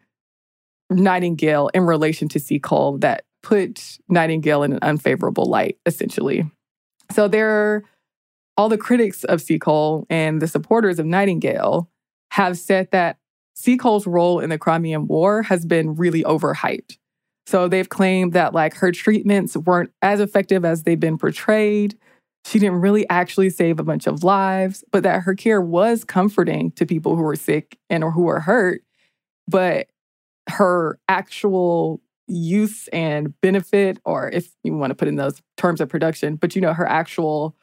Nightingale 0.91 1.71
in 1.73 1.85
relation 1.85 2.29
to 2.29 2.41
Seacole 2.41 2.99
that 2.99 3.25
put 3.43 3.99
Nightingale 4.09 4.63
in 4.63 4.73
an 4.73 4.79
unfavorable 4.83 5.47
light, 5.47 5.79
essentially. 5.87 6.51
So 7.11 7.29
there, 7.29 7.51
are 7.51 7.85
all 8.57 8.69
the 8.69 8.79
critics 8.79 9.25
of 9.25 9.41
Seacole 9.41 10.07
and 10.11 10.43
the 10.43 10.49
supporters 10.49 10.99
of 10.99 11.07
Nightingale 11.07 11.89
have 12.33 12.59
said 12.59 12.91
that 12.93 13.17
Seacole's 13.55 14.07
role 14.07 14.41
in 14.41 14.51
the 14.51 14.59
Crimean 14.59 15.07
War 15.07 15.43
has 15.43 15.65
been 15.65 15.95
really 15.95 16.23
overhyped. 16.25 16.97
So 17.47 17.69
they've 17.69 17.89
claimed 17.89 18.33
that 18.35 18.55
like 18.55 18.75
her 18.75 18.93
treatments 18.93 19.57
weren't 19.57 19.91
as 20.03 20.21
effective 20.21 20.65
as 20.65 20.83
they've 20.83 21.01
been 21.01 21.19
portrayed. 21.19 21.97
She 22.45 22.59
didn't 22.59 22.81
really 22.81 23.09
actually 23.09 23.51
save 23.51 23.81
a 23.81 23.85
bunch 23.85 24.07
of 24.07 24.23
lives, 24.25 24.85
but 24.93 25.03
that 25.03 25.23
her 25.23 25.35
care 25.35 25.61
was 25.61 26.05
comforting 26.05 26.71
to 26.73 26.87
people 26.87 27.17
who 27.17 27.23
were 27.23 27.37
sick 27.37 27.79
and 27.89 28.05
or 28.05 28.13
who 28.13 28.23
were 28.23 28.41
hurt. 28.41 28.83
But 29.49 29.89
her 30.49 30.99
actual 31.09 32.01
use 32.31 32.89
and 32.89 33.39
benefit, 33.41 33.99
or 34.05 34.31
if 34.31 34.51
you 34.63 34.75
want 34.75 34.91
to 34.91 34.95
put 34.95 35.09
in 35.09 35.17
those 35.17 35.41
terms 35.57 35.81
of 35.81 35.89
production, 35.89 36.37
but 36.37 36.55
you 36.55 36.63
know, 36.63 36.73
her 36.73 36.87
actual 36.87 37.57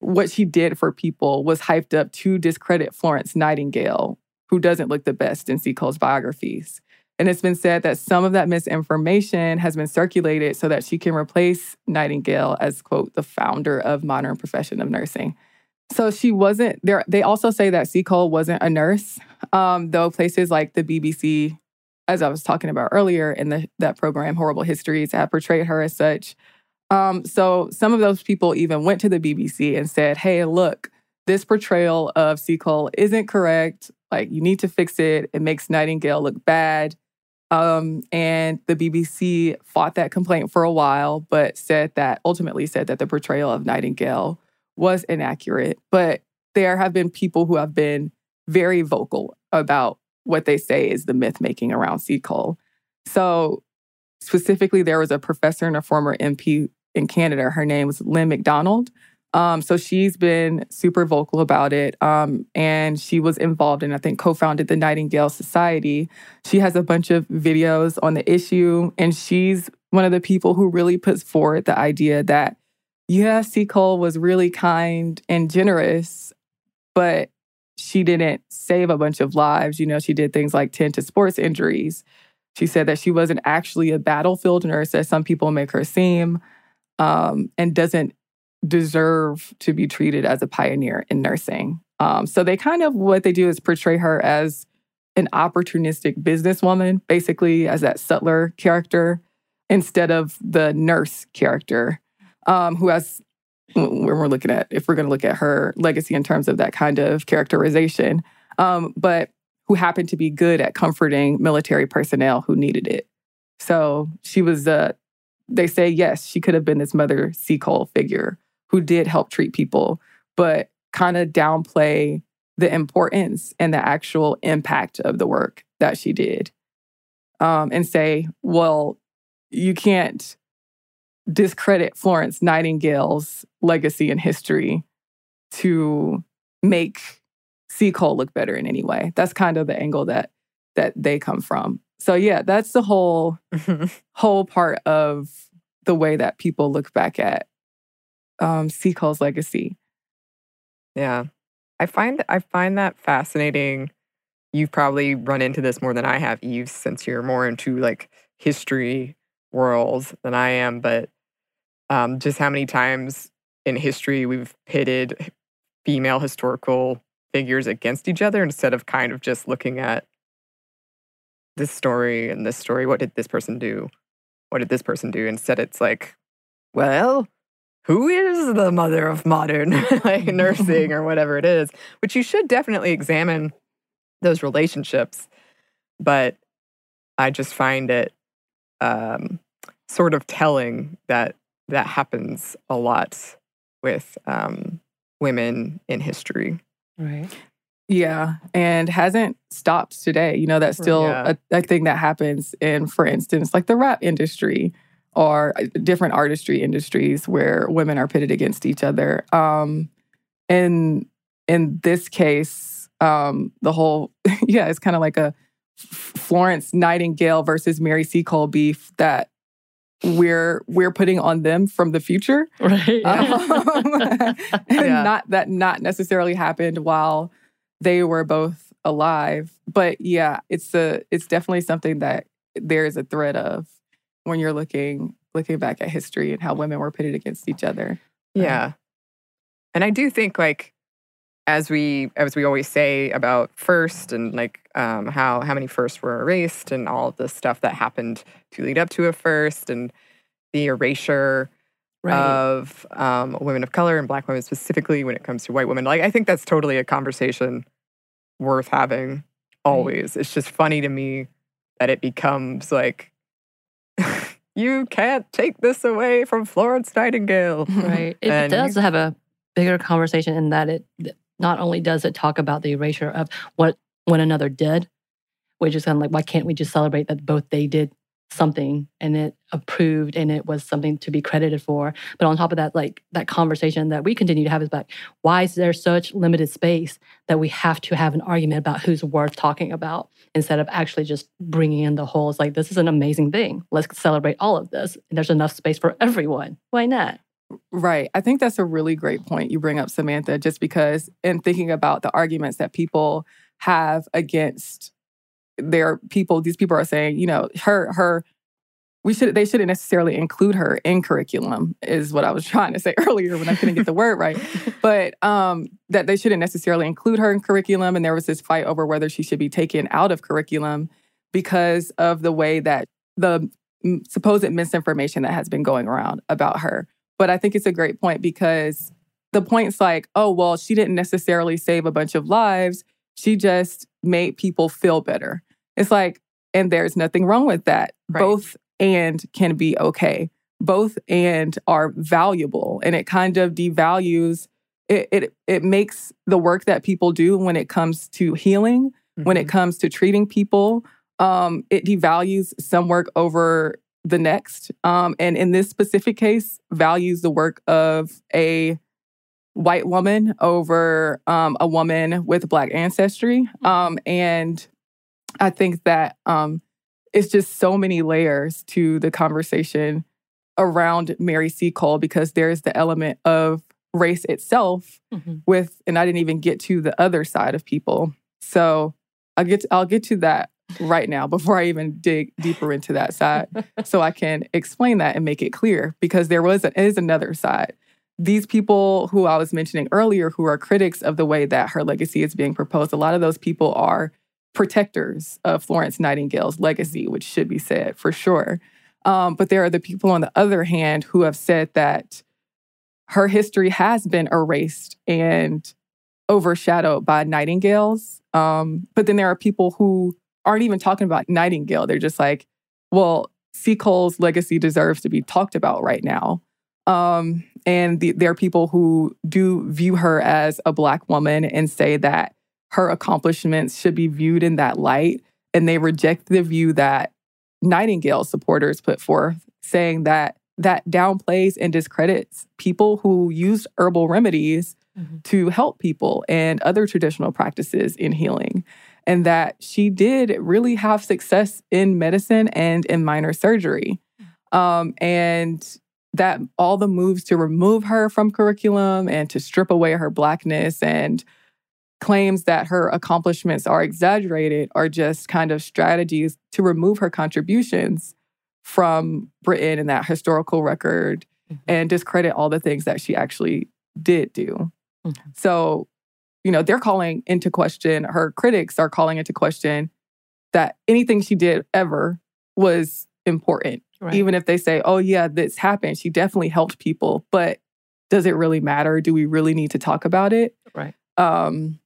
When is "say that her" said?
421.68-422.88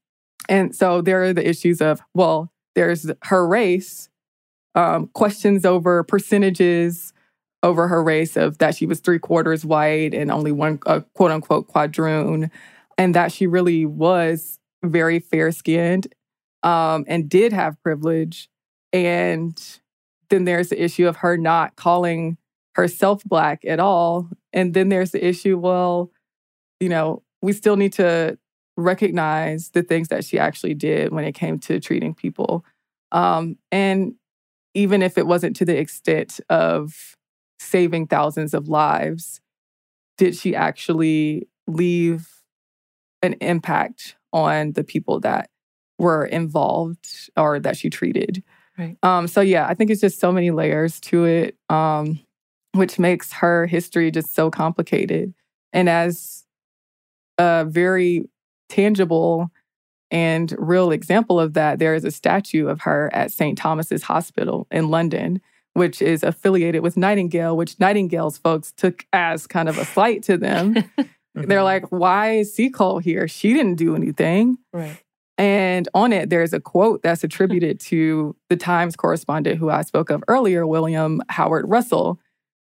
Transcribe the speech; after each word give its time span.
and 0.48 0.76
so 0.76 1.00
there 1.00 1.22
are 1.24 1.32
the 1.32 1.48
issues 1.48 1.80
of, 1.80 2.02
well, 2.14 2.52
there's 2.74 3.10
her 3.24 3.46
race, 3.48 4.10
um, 4.74 5.08
questions 5.14 5.64
over 5.64 6.02
percentages 6.04 7.12
over 7.62 7.88
her 7.88 8.02
race 8.02 8.36
of 8.36 8.58
that 8.58 8.74
she 8.74 8.86
was 8.86 9.00
three 9.00 9.18
quarters 9.18 9.64
white 9.64 10.12
and 10.14 10.30
only 10.30 10.52
one 10.52 10.78
uh, 10.86 11.00
quote 11.14 11.30
unquote 11.30 11.68
quadroon, 11.68 12.50
and 13.02 13.16
that 13.16 13.32
she 13.32 13.48
really 13.48 13.84
was 13.84 14.60
very 14.84 15.18
fair 15.18 15.50
skinned 15.50 16.06
um, 16.62 17.04
and 17.08 17.28
did 17.28 17.52
have 17.52 17.82
privilege. 17.82 18.48
And 18.92 19.60
then 20.30 20.44
there's 20.44 20.68
the 20.68 20.80
issue 20.80 21.08
of 21.08 21.16
her 21.16 21.36
not 21.36 21.74
calling 21.74 22.36
herself 22.76 23.24
black 23.24 23.64
at 23.64 23.80
all. 23.80 24.28
And 24.52 24.72
then 24.72 24.88
there's 24.88 25.10
the 25.10 25.26
issue, 25.26 25.58
well, 25.58 26.12
you 26.78 26.88
know, 26.88 27.24
we 27.40 27.52
still 27.52 27.74
need 27.74 27.92
to 27.94 28.38
recognize 28.76 29.70
the 29.70 29.82
things 29.82 30.06
that 30.06 30.24
she 30.24 30.38
actually 30.38 30.74
did 30.74 31.12
when 31.12 31.24
it 31.24 31.32
came 31.32 31.58
to 31.58 31.80
treating 31.80 32.14
people. 32.14 32.64
Um, 33.10 33.58
and 33.72 34.14
even 34.74 35.02
if 35.02 35.18
it 35.18 35.26
wasn't 35.26 35.56
to 35.56 35.64
the 35.64 35.76
extent 35.76 36.38
of 36.48 37.16
saving 37.58 38.06
thousands 38.06 38.54
of 38.54 38.68
lives, 38.68 39.40
did 40.18 40.36
she 40.36 40.54
actually 40.54 41.48
leave 41.66 42.28
an 43.22 43.34
impact 43.40 44.16
on 44.32 44.72
the 44.72 44.84
people 44.84 45.20
that 45.20 45.50
were 45.98 46.24
involved 46.24 47.30
or 47.36 47.60
that 47.60 47.76
she 47.76 47.90
treated? 47.90 48.42
Right. 48.78 48.96
Um, 49.02 49.28
so 49.28 49.40
yeah, 49.40 49.66
I 49.66 49.74
think 49.74 49.90
it's 49.90 50.00
just 50.00 50.20
so 50.20 50.32
many 50.32 50.50
layers 50.50 50.98
to 51.00 51.24
it, 51.24 51.56
um, 51.68 52.20
which 52.72 52.98
makes 52.98 53.32
her 53.34 53.66
history 53.66 54.10
just 54.10 54.34
so 54.34 54.50
complicated. 54.50 55.34
And 55.72 55.88
as 55.88 56.44
a 57.38 57.64
very 57.68 58.28
tangible 58.68 59.50
and 60.10 60.54
real 60.58 60.90
example 60.90 61.40
of 61.40 61.54
that, 61.54 61.78
there 61.78 61.94
is 61.94 62.04
a 62.04 62.10
statue 62.10 62.68
of 62.68 62.82
her 62.82 63.10
at 63.12 63.30
St. 63.30 63.56
Thomas's 63.56 64.02
Hospital 64.02 64.66
in 64.70 64.88
London, 64.88 65.40
which 65.74 66.02
is 66.02 66.22
affiliated 66.22 66.82
with 66.82 66.96
Nightingale, 66.96 67.56
which 67.56 67.78
Nightingale's 67.80 68.36
folks 68.36 68.72
took 68.72 69.06
as 69.12 69.46
kind 69.46 69.68
of 69.68 69.78
a 69.78 69.84
slight 69.84 70.22
to 70.24 70.36
them. 70.36 70.76
They're 71.34 71.62
like, 71.62 71.86
why 71.90 72.32
is 72.38 72.54
Seacole 72.54 72.98
here? 72.98 73.26
She 73.26 73.52
didn't 73.54 73.76
do 73.76 73.94
anything. 73.96 74.58
right. 74.72 74.98
And 75.38 75.88
on 75.94 76.12
it, 76.12 76.28
there's 76.28 76.52
a 76.52 76.60
quote 76.60 77.02
that's 77.02 77.24
attributed 77.24 77.80
to 77.80 78.36
the 78.50 78.56
Times 78.56 78.96
correspondent 78.96 79.58
who 79.58 79.70
I 79.70 79.80
spoke 79.82 80.10
of 80.10 80.22
earlier, 80.28 80.66
William 80.66 81.22
Howard 81.30 81.68
Russell. 81.68 82.20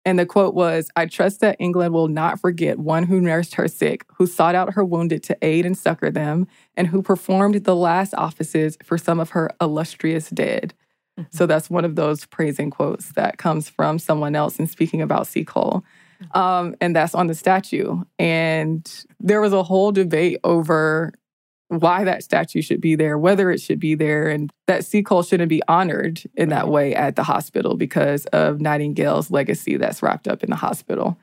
And 0.04 0.18
the 0.18 0.26
quote 0.26 0.54
was 0.54 0.90
I 0.94 1.06
trust 1.06 1.40
that 1.40 1.56
England 1.58 1.94
will 1.94 2.08
not 2.08 2.40
forget 2.40 2.78
one 2.78 3.04
who 3.04 3.20
nursed 3.20 3.54
her 3.54 3.68
sick, 3.68 4.04
who 4.16 4.26
sought 4.26 4.54
out 4.54 4.74
her 4.74 4.84
wounded 4.84 5.22
to 5.24 5.38
aid 5.42 5.64
and 5.64 5.76
succor 5.76 6.10
them, 6.10 6.46
and 6.76 6.88
who 6.88 7.02
performed 7.02 7.54
the 7.64 7.74
last 7.74 8.12
offices 8.18 8.76
for 8.84 8.98
some 8.98 9.18
of 9.18 9.30
her 9.30 9.50
illustrious 9.60 10.28
dead. 10.28 10.74
Mhm. 11.18 11.26
So 11.30 11.46
that's 11.46 11.70
one 11.70 11.84
of 11.86 11.96
those 11.96 12.26
praising 12.26 12.70
quotes 12.70 13.12
that 13.12 13.38
comes 13.38 13.68
from 13.70 13.98
someone 13.98 14.36
else 14.36 14.58
in 14.58 14.66
speaking 14.66 15.00
about 15.00 15.26
Seacole. 15.26 15.82
Um, 16.32 16.74
and 16.80 16.94
that's 16.94 17.14
on 17.14 17.26
the 17.26 17.34
statue. 17.34 18.02
And 18.18 18.88
there 19.20 19.40
was 19.40 19.52
a 19.52 19.62
whole 19.62 19.92
debate 19.92 20.38
over 20.44 21.12
why 21.68 22.04
that 22.04 22.22
statue 22.22 22.60
should 22.60 22.80
be 22.80 22.94
there, 22.94 23.16
whether 23.16 23.50
it 23.50 23.60
should 23.60 23.80
be 23.80 23.94
there, 23.94 24.28
and 24.28 24.52
that 24.66 24.84
Seacole 24.84 25.22
shouldn't 25.22 25.48
be 25.48 25.62
honored 25.68 26.22
in 26.34 26.50
that 26.50 26.68
way 26.68 26.94
at 26.94 27.16
the 27.16 27.22
hospital 27.22 27.76
because 27.76 28.26
of 28.26 28.60
Nightingale's 28.60 29.30
legacy 29.30 29.78
that's 29.78 30.02
wrapped 30.02 30.28
up 30.28 30.42
in 30.42 30.50
the 30.50 30.56
hospital. 30.56 31.18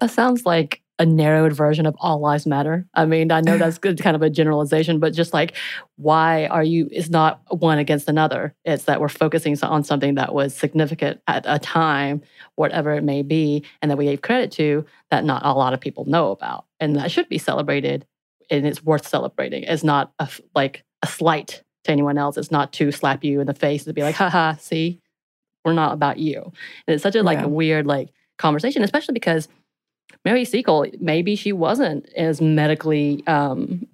That 0.00 0.10
sounds 0.10 0.46
like 0.46 0.80
a 1.00 1.04
narrowed 1.06 1.52
version 1.52 1.86
of 1.86 1.96
all 1.98 2.20
lives 2.20 2.46
matter. 2.46 2.86
I 2.94 3.04
mean, 3.04 3.32
I 3.32 3.40
know 3.40 3.58
that's 3.58 3.78
good, 3.78 4.00
kind 4.00 4.14
of 4.14 4.22
a 4.22 4.30
generalization, 4.30 5.00
but 5.00 5.12
just 5.12 5.32
like, 5.34 5.54
why 5.96 6.46
are 6.46 6.62
you? 6.62 6.88
It's 6.92 7.08
not 7.10 7.40
one 7.48 7.78
against 7.78 8.08
another. 8.08 8.54
It's 8.64 8.84
that 8.84 9.00
we're 9.00 9.08
focusing 9.08 9.58
on 9.62 9.82
something 9.82 10.14
that 10.14 10.32
was 10.32 10.54
significant 10.54 11.20
at 11.26 11.44
a 11.48 11.58
time, 11.58 12.22
whatever 12.54 12.92
it 12.94 13.02
may 13.02 13.22
be, 13.22 13.64
and 13.82 13.90
that 13.90 13.96
we 13.96 14.04
gave 14.04 14.22
credit 14.22 14.52
to 14.52 14.84
that 15.10 15.24
not 15.24 15.44
a 15.44 15.52
lot 15.52 15.74
of 15.74 15.80
people 15.80 16.04
know 16.04 16.30
about, 16.30 16.66
and 16.78 16.94
that 16.96 17.10
should 17.10 17.28
be 17.28 17.38
celebrated, 17.38 18.06
and 18.48 18.64
it's 18.64 18.84
worth 18.84 19.06
celebrating. 19.06 19.64
It's 19.64 19.82
not 19.84 20.12
a, 20.20 20.28
like 20.54 20.84
a 21.02 21.08
slight 21.08 21.64
to 21.84 21.90
anyone 21.92 22.18
else. 22.18 22.36
It's 22.36 22.52
not 22.52 22.72
to 22.74 22.92
slap 22.92 23.24
you 23.24 23.40
in 23.40 23.46
the 23.48 23.54
face 23.54 23.82
to 23.84 23.92
be 23.92 24.02
like, 24.02 24.14
haha, 24.14 24.54
see, 24.56 25.00
we're 25.64 25.72
not 25.72 25.92
about 25.92 26.18
you. 26.18 26.40
And 26.86 26.94
it's 26.94 27.02
such 27.02 27.16
a 27.16 27.22
like 27.24 27.38
Yeah. 27.38 27.44
a 27.46 27.48
weird 27.48 27.84
like 27.86 28.10
conversation, 28.38 28.82
especially 28.84 29.12
because 29.14 29.48
Mary 30.24 30.44
Seacole, 30.44 30.86
maybe 31.00 31.36
she 31.36 31.52
wasn't 31.52 32.08
as 32.16 32.40
medically 32.40 33.22
um, 33.26 33.86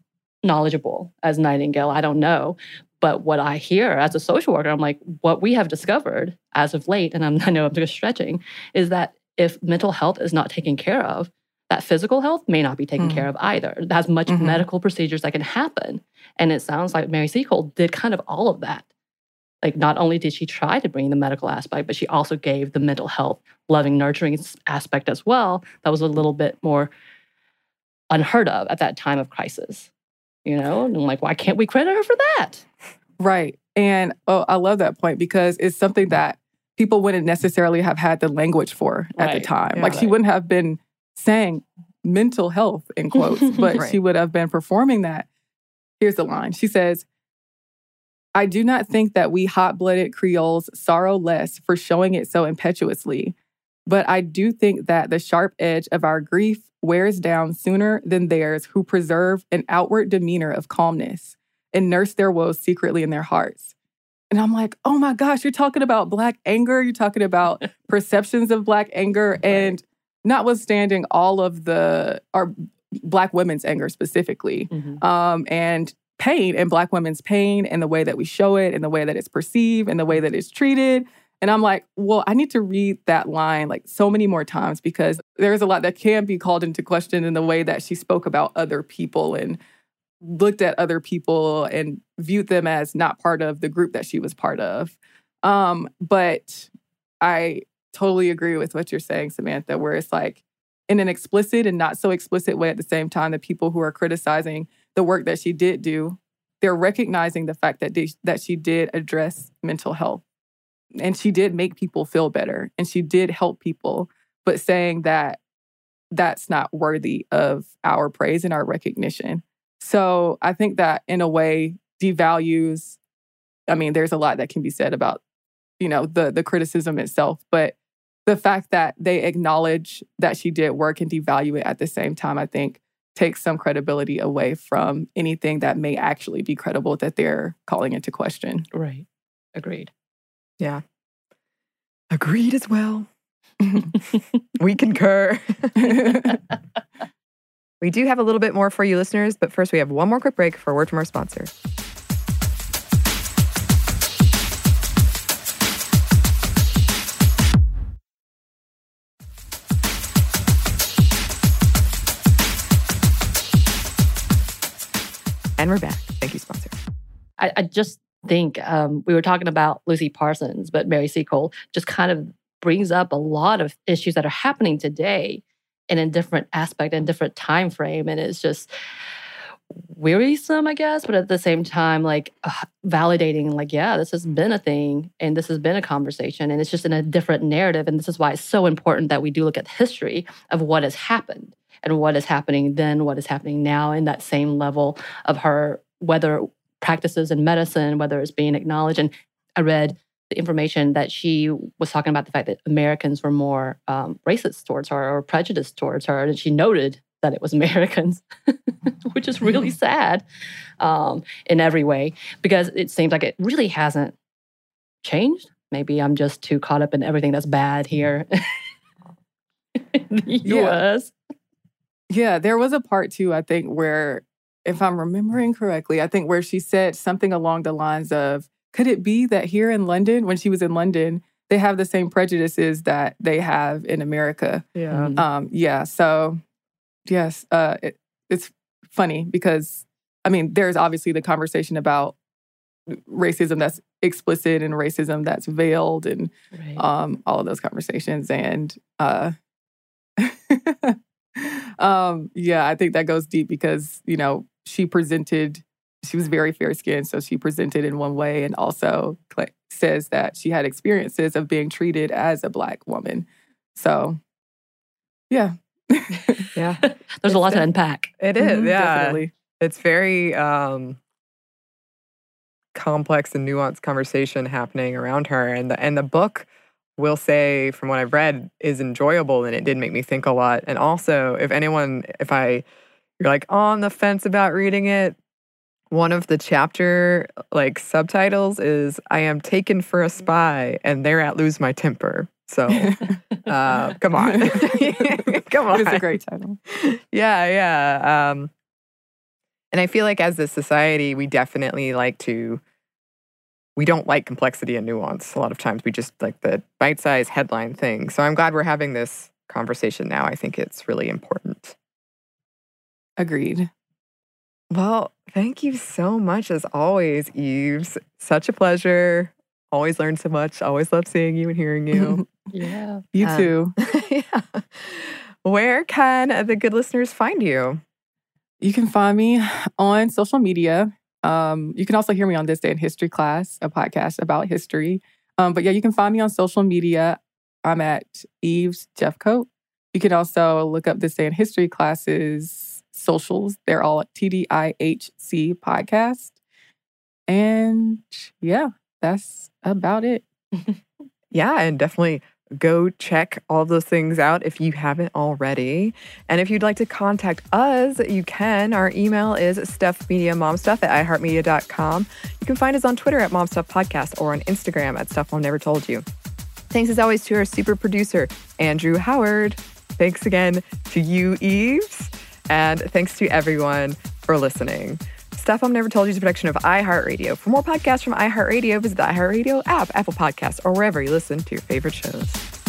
knowledgeable 0.44 1.12
as 1.22 1.38
Nightingale. 1.38 1.90
I 1.90 2.00
don't 2.00 2.20
know. 2.20 2.56
But 3.00 3.22
what 3.22 3.40
I 3.40 3.56
hear 3.56 3.92
as 3.92 4.14
a 4.14 4.20
social 4.20 4.52
worker, 4.52 4.68
I'm 4.68 4.78
like, 4.78 5.00
what 5.22 5.40
we 5.40 5.54
have 5.54 5.68
discovered 5.68 6.36
as 6.54 6.74
of 6.74 6.86
late, 6.86 7.14
and 7.14 7.24
I'm, 7.24 7.38
I 7.46 7.50
know 7.50 7.66
I'm 7.66 7.74
just 7.74 7.92
stretching, 7.94 8.42
is 8.74 8.90
that 8.90 9.14
if 9.36 9.60
mental 9.62 9.92
health 9.92 10.20
is 10.20 10.32
not 10.32 10.50
taken 10.50 10.76
care 10.76 11.02
of, 11.02 11.30
that 11.70 11.82
physical 11.84 12.20
health 12.20 12.42
may 12.48 12.62
not 12.62 12.76
be 12.76 12.84
taken 12.84 13.08
Mm. 13.08 13.14
care 13.14 13.28
of 13.28 13.36
either. 13.40 13.76
There's 13.80 14.08
much 14.08 14.26
Mhm. 14.26 14.40
medical 14.42 14.80
procedures 14.80 15.22
that 15.22 15.32
can 15.32 15.40
happen. 15.40 16.00
And 16.36 16.50
it 16.52 16.60
sounds 16.62 16.92
like 16.94 17.08
Mary 17.08 17.28
Seacole 17.28 17.72
did 17.76 17.92
kind 17.92 18.12
of 18.12 18.20
all 18.26 18.48
of 18.48 18.60
that. 18.60 18.84
Like, 19.62 19.76
not 19.76 19.98
only 19.98 20.18
did 20.18 20.32
she 20.32 20.46
try 20.46 20.80
to 20.80 20.88
bring 20.88 21.10
the 21.10 21.16
medical 21.16 21.48
aspect, 21.50 21.86
but 21.86 21.94
she 21.96 22.06
also 22.06 22.36
gave 22.36 22.72
the 22.72 22.80
mental 22.80 23.08
health, 23.08 23.40
loving, 23.68 23.98
nurturing 23.98 24.38
aspect 24.66 25.08
as 25.08 25.26
well. 25.26 25.64
That 25.84 25.90
was 25.90 26.00
a 26.00 26.06
little 26.06 26.32
bit 26.32 26.58
more 26.62 26.90
unheard 28.08 28.48
of 28.48 28.66
at 28.68 28.78
that 28.78 28.96
time 28.96 29.18
of 29.18 29.30
crisis. 29.30 29.90
You 30.44 30.56
know, 30.56 30.86
and 30.86 30.96
I'm 30.96 31.02
like, 31.02 31.20
why 31.20 31.34
can't 31.34 31.58
we 31.58 31.66
credit 31.66 31.94
her 31.94 32.02
for 32.02 32.16
that? 32.16 32.52
Right. 33.18 33.58
And 33.76 34.14
oh, 34.26 34.46
I 34.48 34.56
love 34.56 34.78
that 34.78 34.98
point 34.98 35.18
because 35.18 35.58
it's 35.60 35.76
something 35.76 36.08
that 36.08 36.38
people 36.78 37.02
wouldn't 37.02 37.26
necessarily 37.26 37.82
have 37.82 37.98
had 37.98 38.20
the 38.20 38.28
language 38.28 38.72
for 38.72 39.06
at 39.18 39.34
the 39.34 39.40
time. 39.40 39.74
Yeah. 39.76 39.82
like 39.82 39.92
she 39.92 40.06
wouldn't 40.06 40.26
have 40.26 40.48
been 40.48 40.78
saying 41.16 41.62
mental 42.02 42.48
health 42.48 42.90
in 42.96 43.10
quotes, 43.10 43.42
but 43.58 43.76
Right. 43.76 43.90
she 43.90 43.98
would 43.98 44.16
have 44.16 44.32
been 44.32 44.48
performing 44.48 45.02
that. 45.02 45.28
Here's 46.00 46.14
the 46.14 46.24
line. 46.24 46.52
She 46.52 46.66
says, 46.66 47.04
I 48.34 48.46
do 48.46 48.62
not 48.62 48.86
think 48.86 49.14
that 49.14 49.32
we 49.32 49.46
hot 49.46 49.76
blooded 49.76 50.14
Creoles 50.14 50.70
sorrow 50.74 51.16
less 51.16 51.58
for 51.58 51.76
showing 51.76 52.14
it 52.14 52.28
so 52.28 52.44
impetuously, 52.44 53.34
but 53.86 54.08
I 54.08 54.20
do 54.20 54.52
think 54.52 54.86
that 54.86 55.10
the 55.10 55.18
sharp 55.18 55.54
edge 55.58 55.88
of 55.90 56.04
our 56.04 56.20
grief 56.20 56.58
wears 56.82 57.18
down 57.20 57.52
sooner 57.52 58.00
than 58.04 58.28
theirs 58.28 58.66
who 58.66 58.84
preserve 58.84 59.44
an 59.50 59.64
outward 59.68 60.08
demeanor 60.08 60.50
of 60.50 60.68
calmness 60.68 61.36
and 61.72 61.90
nurse 61.90 62.14
their 62.14 62.30
woes 62.30 62.58
secretly 62.58 63.02
in 63.02 63.10
their 63.10 63.22
hearts. 63.22 63.74
And 64.30 64.40
I'm 64.40 64.52
like, 64.52 64.76
oh 64.84 64.96
my 64.96 65.12
gosh, 65.12 65.44
you're 65.44 65.50
talking 65.50 65.82
about 65.82 66.08
Black 66.08 66.38
anger. 66.46 66.82
You're 66.82 66.92
talking 66.92 67.22
about 67.22 67.64
perceptions 67.88 68.50
of 68.50 68.64
Black 68.64 68.88
anger. 68.92 69.38
And 69.42 69.82
notwithstanding 70.24 71.04
all 71.10 71.40
of 71.40 71.64
the, 71.64 72.22
our 72.32 72.54
Black 73.02 73.34
women's 73.34 73.64
anger 73.64 73.88
specifically, 73.88 74.68
um, 75.02 75.46
and 75.48 75.92
pain 76.20 76.54
and 76.54 76.70
Black 76.70 76.92
women's 76.92 77.20
pain 77.20 77.66
and 77.66 77.82
the 77.82 77.88
way 77.88 78.04
that 78.04 78.16
we 78.16 78.24
show 78.24 78.54
it 78.56 78.74
and 78.74 78.84
the 78.84 78.90
way 78.90 79.04
that 79.04 79.16
it's 79.16 79.26
perceived 79.26 79.88
and 79.88 79.98
the 79.98 80.04
way 80.04 80.20
that 80.20 80.34
it's 80.34 80.50
treated. 80.50 81.06
And 81.42 81.50
I'm 81.50 81.62
like, 81.62 81.86
well, 81.96 82.22
I 82.26 82.34
need 82.34 82.50
to 82.50 82.60
read 82.60 82.98
that 83.06 83.28
line 83.28 83.68
like 83.68 83.84
so 83.86 84.10
many 84.10 84.26
more 84.26 84.44
times 84.44 84.80
because 84.80 85.20
there's 85.36 85.62
a 85.62 85.66
lot 85.66 85.82
that 85.82 85.96
can 85.96 86.26
be 86.26 86.38
called 86.38 86.62
into 86.62 86.82
question 86.82 87.24
in 87.24 87.32
the 87.32 87.42
way 87.42 87.62
that 87.62 87.82
she 87.82 87.94
spoke 87.94 88.26
about 88.26 88.52
other 88.54 88.82
people 88.82 89.34
and 89.34 89.58
looked 90.20 90.60
at 90.60 90.78
other 90.78 91.00
people 91.00 91.64
and 91.64 91.98
viewed 92.18 92.48
them 92.48 92.66
as 92.66 92.94
not 92.94 93.18
part 93.18 93.40
of 93.40 93.60
the 93.60 93.70
group 93.70 93.94
that 93.94 94.04
she 94.04 94.18
was 94.18 94.34
part 94.34 94.60
of. 94.60 94.98
Um, 95.42 95.88
but 95.98 96.68
I 97.22 97.62
totally 97.94 98.28
agree 98.28 98.58
with 98.58 98.74
what 98.74 98.92
you're 98.92 99.00
saying, 99.00 99.30
Samantha, 99.30 99.78
where 99.78 99.94
it's 99.94 100.12
like 100.12 100.44
in 100.90 101.00
an 101.00 101.08
explicit 101.08 101.66
and 101.66 101.78
not 101.78 101.96
so 101.96 102.10
explicit 102.10 102.58
way 102.58 102.68
at 102.68 102.76
the 102.76 102.82
same 102.82 103.08
time, 103.08 103.30
the 103.30 103.38
people 103.38 103.70
who 103.70 103.80
are 103.80 103.92
criticizing 103.92 104.68
the 104.96 105.02
work 105.02 105.24
that 105.26 105.38
she 105.38 105.52
did 105.52 105.82
do, 105.82 106.18
they're 106.60 106.76
recognizing 106.76 107.46
the 107.46 107.54
fact 107.54 107.80
that 107.80 107.96
that 108.24 108.40
she 108.40 108.56
did 108.56 108.90
address 108.92 109.50
mental 109.62 109.94
health 109.94 110.22
and 110.98 111.16
she 111.16 111.30
did 111.30 111.54
make 111.54 111.76
people 111.76 112.04
feel 112.04 112.30
better 112.30 112.70
and 112.76 112.86
she 112.86 113.02
did 113.02 113.30
help 113.30 113.60
people, 113.60 114.10
but 114.44 114.60
saying 114.60 115.02
that 115.02 115.40
that's 116.10 116.50
not 116.50 116.72
worthy 116.72 117.26
of 117.30 117.66
our 117.84 118.10
praise 118.10 118.44
and 118.44 118.52
our 118.52 118.64
recognition. 118.64 119.42
So 119.80 120.38
I 120.42 120.52
think 120.52 120.76
that 120.78 121.02
in 121.06 121.20
a 121.20 121.28
way 121.28 121.76
devalues 122.02 122.96
I 123.68 123.74
mean 123.74 123.92
there's 123.92 124.12
a 124.12 124.16
lot 124.16 124.38
that 124.38 124.48
can 124.48 124.62
be 124.62 124.70
said 124.70 124.92
about 124.92 125.22
you 125.78 125.88
know 125.88 126.06
the 126.06 126.30
the 126.30 126.42
criticism 126.42 126.98
itself, 126.98 127.40
but 127.50 127.76
the 128.26 128.36
fact 128.36 128.70
that 128.70 128.94
they 128.98 129.22
acknowledge 129.22 130.04
that 130.18 130.36
she 130.36 130.50
did 130.50 130.70
work 130.70 131.00
and 131.00 131.10
devalue 131.10 131.58
it 131.58 131.66
at 131.66 131.78
the 131.78 131.86
same 131.86 132.14
time 132.14 132.38
I 132.38 132.46
think 132.46 132.80
takes 133.20 133.42
some 133.42 133.58
credibility 133.58 134.18
away 134.18 134.54
from 134.54 135.06
anything 135.14 135.58
that 135.58 135.76
may 135.76 135.94
actually 135.94 136.40
be 136.40 136.56
credible 136.56 136.96
that 136.96 137.16
they're 137.16 137.54
calling 137.66 137.92
into 137.92 138.10
question. 138.10 138.64
Right. 138.72 139.04
Agreed. 139.54 139.90
Yeah. 140.58 140.80
Agreed 142.10 142.54
as 142.54 142.66
well. 142.70 143.06
we 144.62 144.74
concur. 144.74 145.38
we 147.82 147.90
do 147.90 148.06
have 148.06 148.18
a 148.18 148.22
little 148.22 148.38
bit 148.38 148.54
more 148.54 148.70
for 148.70 148.84
you 148.84 148.96
listeners, 148.96 149.36
but 149.36 149.52
first 149.52 149.70
we 149.70 149.78
have 149.78 149.90
one 149.90 150.08
more 150.08 150.18
quick 150.18 150.34
break 150.34 150.56
for 150.56 150.70
a 150.70 150.74
word 150.74 150.88
from 150.88 150.96
our 150.96 151.04
sponsor. 151.04 151.44
And 165.60 165.68
we're 165.68 165.78
back. 165.78 165.92
Thank 165.92 166.32
you, 166.32 166.38
sponsor. 166.38 166.70
I, 167.38 167.52
I 167.54 167.62
just 167.64 168.00
think 168.26 168.58
um, 168.66 169.04
we 169.06 169.12
were 169.12 169.20
talking 169.20 169.46
about 169.46 169.82
Lucy 169.84 170.08
Parsons, 170.08 170.70
but 170.70 170.88
Mary 170.88 171.06
Seacole 171.06 171.52
just 171.74 171.86
kind 171.86 172.10
of 172.10 172.32
brings 172.62 172.90
up 172.90 173.12
a 173.12 173.16
lot 173.16 173.60
of 173.60 173.76
issues 173.86 174.14
that 174.14 174.24
are 174.24 174.30
happening 174.30 174.78
today 174.78 175.42
in 175.90 175.98
a 175.98 176.06
different 176.06 176.48
aspect 176.54 176.94
and 176.94 177.06
different 177.06 177.36
time 177.36 177.68
frame, 177.68 178.08
and 178.08 178.18
it's 178.18 178.40
just 178.40 178.70
wearisome, 179.88 180.66
I 180.66 180.72
guess, 180.72 181.04
but 181.04 181.14
at 181.14 181.28
the 181.28 181.38
same 181.38 181.62
time, 181.62 182.02
like 182.02 182.32
uh, 182.42 182.64
validating, 182.86 183.52
like, 183.52 183.70
yeah, 183.70 183.98
this 183.98 184.12
has 184.12 184.24
been 184.24 184.52
a 184.52 184.58
thing 184.58 185.10
and 185.20 185.36
this 185.36 185.48
has 185.48 185.58
been 185.58 185.76
a 185.76 185.82
conversation, 185.82 186.50
and 186.50 186.58
it's 186.58 186.70
just 186.70 186.86
in 186.86 186.94
a 186.94 187.02
different 187.02 187.44
narrative, 187.44 187.86
and 187.86 187.98
this 187.98 188.08
is 188.08 188.18
why 188.18 188.32
it's 188.32 188.42
so 188.42 188.64
important 188.64 189.10
that 189.10 189.20
we 189.20 189.30
do 189.30 189.44
look 189.44 189.58
at 189.58 189.66
the 189.66 189.70
history 189.72 190.26
of 190.48 190.62
what 190.62 190.84
has 190.84 190.94
happened 190.94 191.54
and 191.82 191.98
what 191.98 192.16
is 192.16 192.24
happening 192.24 192.74
then, 192.74 193.04
what 193.04 193.18
is 193.18 193.26
happening 193.26 193.62
now, 193.62 193.92
in 193.92 194.04
that 194.04 194.22
same 194.22 194.58
level 194.58 194.98
of 195.24 195.38
her 195.38 195.80
whether 195.98 196.42
practices 196.80 197.30
in 197.30 197.44
medicine, 197.44 197.98
whether 197.98 198.20
it's 198.20 198.30
being 198.30 198.54
acknowledged. 198.54 198.98
And 198.98 199.10
I 199.56 199.60
read 199.60 199.96
the 200.30 200.38
information 200.38 200.94
that 200.94 201.12
she 201.12 201.50
was 201.78 201.90
talking 201.90 202.10
about 202.10 202.24
the 202.24 202.32
fact 202.32 202.46
that 202.46 202.60
Americans 202.64 203.22
were 203.22 203.30
more 203.30 203.78
um, 203.88 204.18
racist 204.26 204.64
towards 204.64 204.88
her 204.88 205.10
or 205.10 205.22
prejudiced 205.22 205.76
towards 205.76 206.06
her. 206.06 206.22
And 206.24 206.38
she 206.38 206.50
noted 206.50 207.00
that 207.22 207.34
it 207.34 207.42
was 207.42 207.52
Americans, 207.60 208.22
which 209.12 209.28
is 209.28 209.42
really 209.42 209.70
sad 209.70 210.24
um, 210.78 211.22
in 211.46 211.60
every 211.60 211.84
way 211.84 212.14
because 212.42 212.68
it 212.74 212.90
seems 212.90 213.12
like 213.12 213.24
it 213.24 213.34
really 213.38 213.68
hasn't 213.68 214.14
changed. 215.04 215.50
Maybe 215.72 216.00
I'm 216.00 216.16
just 216.16 216.42
too 216.42 216.58
caught 216.58 216.80
up 216.82 216.94
in 216.94 217.02
everything 217.02 217.32
that's 217.32 217.46
bad 217.46 217.86
here 217.86 218.26
in 219.92 220.06
the 220.10 220.22
Yeah. 220.26 220.94
US. 220.94 221.12
Yeah, 222.10 222.38
there 222.38 222.58
was 222.58 222.72
a 222.72 222.80
part 222.80 223.10
too, 223.12 223.32
I 223.32 223.42
think, 223.42 223.68
where, 223.68 224.22
if 224.64 224.82
I'm 224.82 224.98
remembering 225.00 225.54
correctly, 225.54 226.02
I 226.02 226.06
think 226.06 226.28
where 226.28 226.42
she 226.42 226.60
said 226.60 226.94
something 226.96 227.32
along 227.32 227.62
the 227.62 227.72
lines 227.72 228.12
of, 228.12 228.48
could 228.72 228.86
it 228.86 229.02
be 229.02 229.26
that 229.26 229.46
here 229.46 229.70
in 229.70 229.86
London, 229.86 230.26
when 230.26 230.36
she 230.36 230.50
was 230.50 230.60
in 230.60 230.74
London, 230.74 231.22
they 231.48 231.58
have 231.58 231.76
the 231.76 231.84
same 231.84 232.10
prejudices 232.10 232.82
that 232.82 233.16
they 233.20 233.40
have 233.40 233.84
in 233.86 234.02
America? 234.02 234.64
Yeah. 234.74 234.92
Mhm. 235.08 235.18
Um, 235.18 235.48
yeah, 235.50 235.84
so 235.84 236.38
yes, 237.08 237.46
uh, 237.50 237.76
it, 237.82 237.96
it's 238.28 238.50
funny 238.90 239.24
because, 239.24 239.86
I 240.24 240.28
mean, 240.28 240.52
there's 240.52 240.76
obviously 240.76 241.12
the 241.12 241.22
conversation 241.22 241.76
about 241.76 242.16
racism 243.08 243.58
that's 243.58 243.80
explicit 244.02 244.62
and 244.62 244.74
racism 244.74 245.24
that's 245.24 245.46
veiled 245.46 246.06
and 246.06 246.30
Right. 246.52 246.76
um, 246.76 247.22
all 247.26 247.38
of 247.40 247.46
those 247.46 247.60
conversations. 247.60 248.30
And 248.30 248.74
uh, 248.98 249.32
um, 251.78 252.30
yeah, 252.34 252.66
I 252.66 252.74
think 252.74 252.92
that 252.92 253.06
goes 253.06 253.26
deep 253.26 253.48
because, 253.48 254.02
you 254.04 254.16
know, 254.16 254.46
she 254.66 254.86
presented, 254.86 255.62
she 256.04 256.16
was 256.16 256.28
very 256.28 256.52
fair 256.52 256.74
skinned. 256.74 257.08
So 257.08 257.20
she 257.20 257.36
presented 257.36 257.84
in 257.84 257.98
one 257.98 258.14
way 258.14 258.44
and 258.44 258.54
also 258.56 259.18
says 259.70 260.08
that 260.08 260.36
she 260.36 260.50
had 260.50 260.64
experiences 260.64 261.36
of 261.36 261.48
being 261.48 261.70
treated 261.70 262.10
as 262.10 262.44
a 262.44 262.50
Black 262.50 262.86
woman. 262.86 263.26
So, 263.76 264.20
yeah. 265.30 265.54
Yeah. 266.56 266.76
There's 267.22 267.34
a 267.34 267.38
lot 267.38 267.52
to 267.52 267.62
unpack. 267.62 268.08
It 268.18 268.36
is. 268.36 268.60
Mhm, 268.60 268.66
yeah. 268.66 268.94
Definitely. 268.94 269.32
It's 269.60 269.78
very 269.78 270.34
um, 270.34 270.98
complex 272.74 273.34
and 273.34 273.46
nuanced 273.48 273.82
conversation 273.82 274.46
happening 274.46 274.96
around 274.96 275.28
her. 275.28 275.48
And 275.48 275.70
the, 275.70 275.80
and 275.80 275.96
the 275.96 276.02
book, 276.02 276.46
will 277.00 277.16
say, 277.16 277.72
from 277.72 277.88
what 277.88 277.98
I've 277.98 278.12
read, 278.12 278.50
is 278.60 278.80
enjoyable 278.80 279.44
and 279.44 279.54
it 279.54 279.64
did 279.64 279.76
make 279.76 279.92
me 279.92 280.02
think 280.02 280.26
a 280.26 280.32
lot. 280.32 280.62
And 280.66 280.78
also, 280.78 281.34
if 281.34 281.50
anyone, 281.50 282.04
if 282.20 282.30
I, 282.30 282.62
you're 283.18 283.28
like 283.28 283.46
on 283.48 283.80
the 283.80 283.90
fence 283.90 284.24
about 284.24 284.52
reading 284.52 284.86
it, 284.86 285.16
one 285.88 286.12
of 286.12 286.28
the 286.28 286.38
chapter 286.38 287.26
like 287.50 287.78
subtitles 287.80 288.60
is 288.60 289.00
"I 289.10 289.18
am 289.20 289.40
taken 289.40 289.82
for 289.82 290.04
a 290.04 290.08
spy 290.08 290.78
and 290.84 291.04
thereat 291.04 291.36
lose 291.36 291.58
my 291.58 291.72
temper." 291.72 292.28
So, 292.46 292.68
uh, 293.46 293.94
come 294.00 294.14
on, 294.14 294.48
come 295.50 295.66
on, 295.66 295.80
It's 295.80 295.90
a 295.90 295.98
great 295.98 296.24
title. 296.28 296.58
yeah, 297.12 297.46
yeah. 297.46 298.30
Um, 298.30 298.50
and 299.72 299.80
I 299.80 299.86
feel 299.86 300.04
like 300.04 300.20
as 300.20 300.38
a 300.38 300.48
society, 300.48 301.14
we 301.14 301.26
definitely 301.26 301.92
like 301.94 302.18
to. 302.18 302.60
We 303.76 303.84
don't 303.84 304.06
like 304.06 304.26
complexity 304.26 304.76
and 304.76 304.84
nuance. 304.86 305.34
A 305.34 305.38
lot 305.38 305.52
of 305.52 305.58
times, 305.58 305.82
we 305.84 305.92
just 305.92 306.12
like 306.20 306.40
the 306.40 306.62
bite-sized 306.78 307.30
headline 307.30 307.74
thing. 307.74 308.10
So 308.10 308.22
I'm 308.22 308.34
glad 308.34 308.52
we're 308.52 308.62
having 308.62 308.92
this 308.92 309.30
conversation 309.48 310.08
now. 310.08 310.24
I 310.26 310.34
think 310.34 310.58
it's 310.58 310.86
really 310.88 311.08
important. 311.08 311.76
Agreed. 313.16 313.70
Well, 314.72 315.12
thank 315.32 315.62
you 315.62 315.76
so 315.76 316.18
much 316.18 316.50
as 316.50 316.64
always, 316.72 317.30
Eves. 317.34 317.98
Such 318.18 318.48
a 318.48 318.52
pleasure. 318.52 319.32
Always 319.72 319.98
learn 319.98 320.16
so 320.16 320.28
much. 320.28 320.62
Always 320.62 320.92
love 320.92 321.06
seeing 321.06 321.36
you 321.36 321.48
and 321.48 321.56
hearing 321.56 321.86
you. 321.86 322.26
Yeah. 322.52 323.02
you 323.12 323.28
Um, 323.28 323.36
too. 323.36 323.74
yeah. 324.10 324.40
Where 325.44 325.84
can 325.84 326.46
the 326.46 326.56
good 326.56 326.72
listeners 326.72 327.12
find 327.12 327.40
you? 327.40 327.80
You 328.58 328.72
can 328.72 328.88
find 328.88 329.16
me 329.16 329.40
on 329.78 330.10
social 330.10 330.40
media. 330.40 330.92
Um, 331.22 331.72
you 331.76 331.86
can 331.86 331.94
also 331.94 332.12
hear 332.12 332.26
me 332.26 332.34
on 332.34 332.46
This 332.46 332.60
Day 332.60 332.70
in 332.70 332.78
History 332.78 333.08
class, 333.08 333.58
a 333.60 333.68
podcast 333.68 334.20
about 334.20 334.48
history. 334.48 335.00
Um, 335.38 335.52
but 335.52 335.62
yeah, 335.64 335.70
you 335.70 335.82
can 335.82 335.92
find 335.92 336.12
me 336.12 336.20
on 336.20 336.30
social 336.30 336.62
media. 336.62 337.18
I'm 337.64 337.80
at 337.80 338.24
Eves 338.42 338.88
Jeffcoat. 338.98 339.46
You 339.92 340.00
can 340.00 340.12
also 340.12 340.64
look 340.66 340.86
up 340.86 341.00
This 341.00 341.14
Day 341.14 341.26
in 341.26 341.32
History 341.32 341.68
classes 341.68 342.82
socials. 342.92 343.56
They're 343.66 343.82
all 343.82 344.00
at 344.00 344.12
TDIHC 344.14 345.54
podcast. 345.54 346.30
And 347.26 347.98
yeah, 348.40 348.70
that's 349.00 349.50
about 349.62 350.04
it. 350.04 350.24
Yeah, 351.30 351.60
and 351.60 351.78
definitely 351.78 352.22
go 352.58 352.90
check 352.90 353.42
all 353.48 353.64
those 353.64 353.84
things 353.84 354.18
out 354.18 354.44
if 354.44 354.60
you 354.60 354.72
haven't 354.72 355.14
already. 355.14 355.94
And 356.28 356.40
if 356.40 356.50
you'd 356.50 356.62
like 356.62 356.76
to 356.76 356.86
contact 356.86 357.42
us, 357.52 357.98
you 358.00 358.24
can. 358.24 358.72
Our 358.72 358.90
email 358.94 359.34
is 359.34 359.58
stuffmediamomstuff 359.58 360.82
at 360.82 361.06
iheartmedia.com. 361.06 362.06
You 362.40 362.46
can 362.46 362.56
find 362.56 362.76
us 362.76 362.84
on 362.84 362.96
Twitter 362.96 363.18
at 363.18 363.30
momstuffpodcast 363.30 364.20
or 364.20 364.32
on 364.32 364.40
Instagram 364.40 364.98
at 364.98 365.10
Stuff 365.10 365.32
Mom 365.32 365.42
Never 365.42 365.58
Told 365.58 365.88
You. 365.88 366.02
Thanks 366.70 366.90
as 366.90 366.98
always 366.98 367.24
to 367.24 367.34
our 367.36 367.44
super 367.44 367.74
producer, 367.74 368.28
Andrew 368.58 368.96
Howard. 368.96 369.54
Thanks 369.54 370.24
again 370.24 370.62
to 370.86 371.00
you, 371.00 371.36
Eves. 371.40 372.10
And 372.48 372.80
thanks 372.80 373.16
to 373.18 373.28
everyone 373.28 373.94
for 374.22 374.38
listening. 374.38 374.98
Stuff 375.50 375.62
Mom 375.62 375.72
Never 375.72 375.88
Told 375.88 376.06
You 376.06 376.10
is 376.10 376.16
a 376.16 376.20
production 376.20 376.48
of 376.48 376.54
iHeartRadio. 376.54 377.36
For 377.36 377.50
more 377.50 377.64
podcasts 377.64 378.04
from 378.04 378.12
iHeartRadio, 378.12 378.80
visit 378.80 378.98
the 378.98 379.02
iHeartRadio 379.02 379.64
app, 379.66 379.90
Apple 379.94 380.12
Podcasts, 380.12 380.60
or 380.64 380.70
wherever 380.70 381.02
you 381.02 381.10
listen 381.10 381.40
to 381.40 381.50
your 381.56 381.62
favorite 381.62 381.92
shows. 381.92 382.59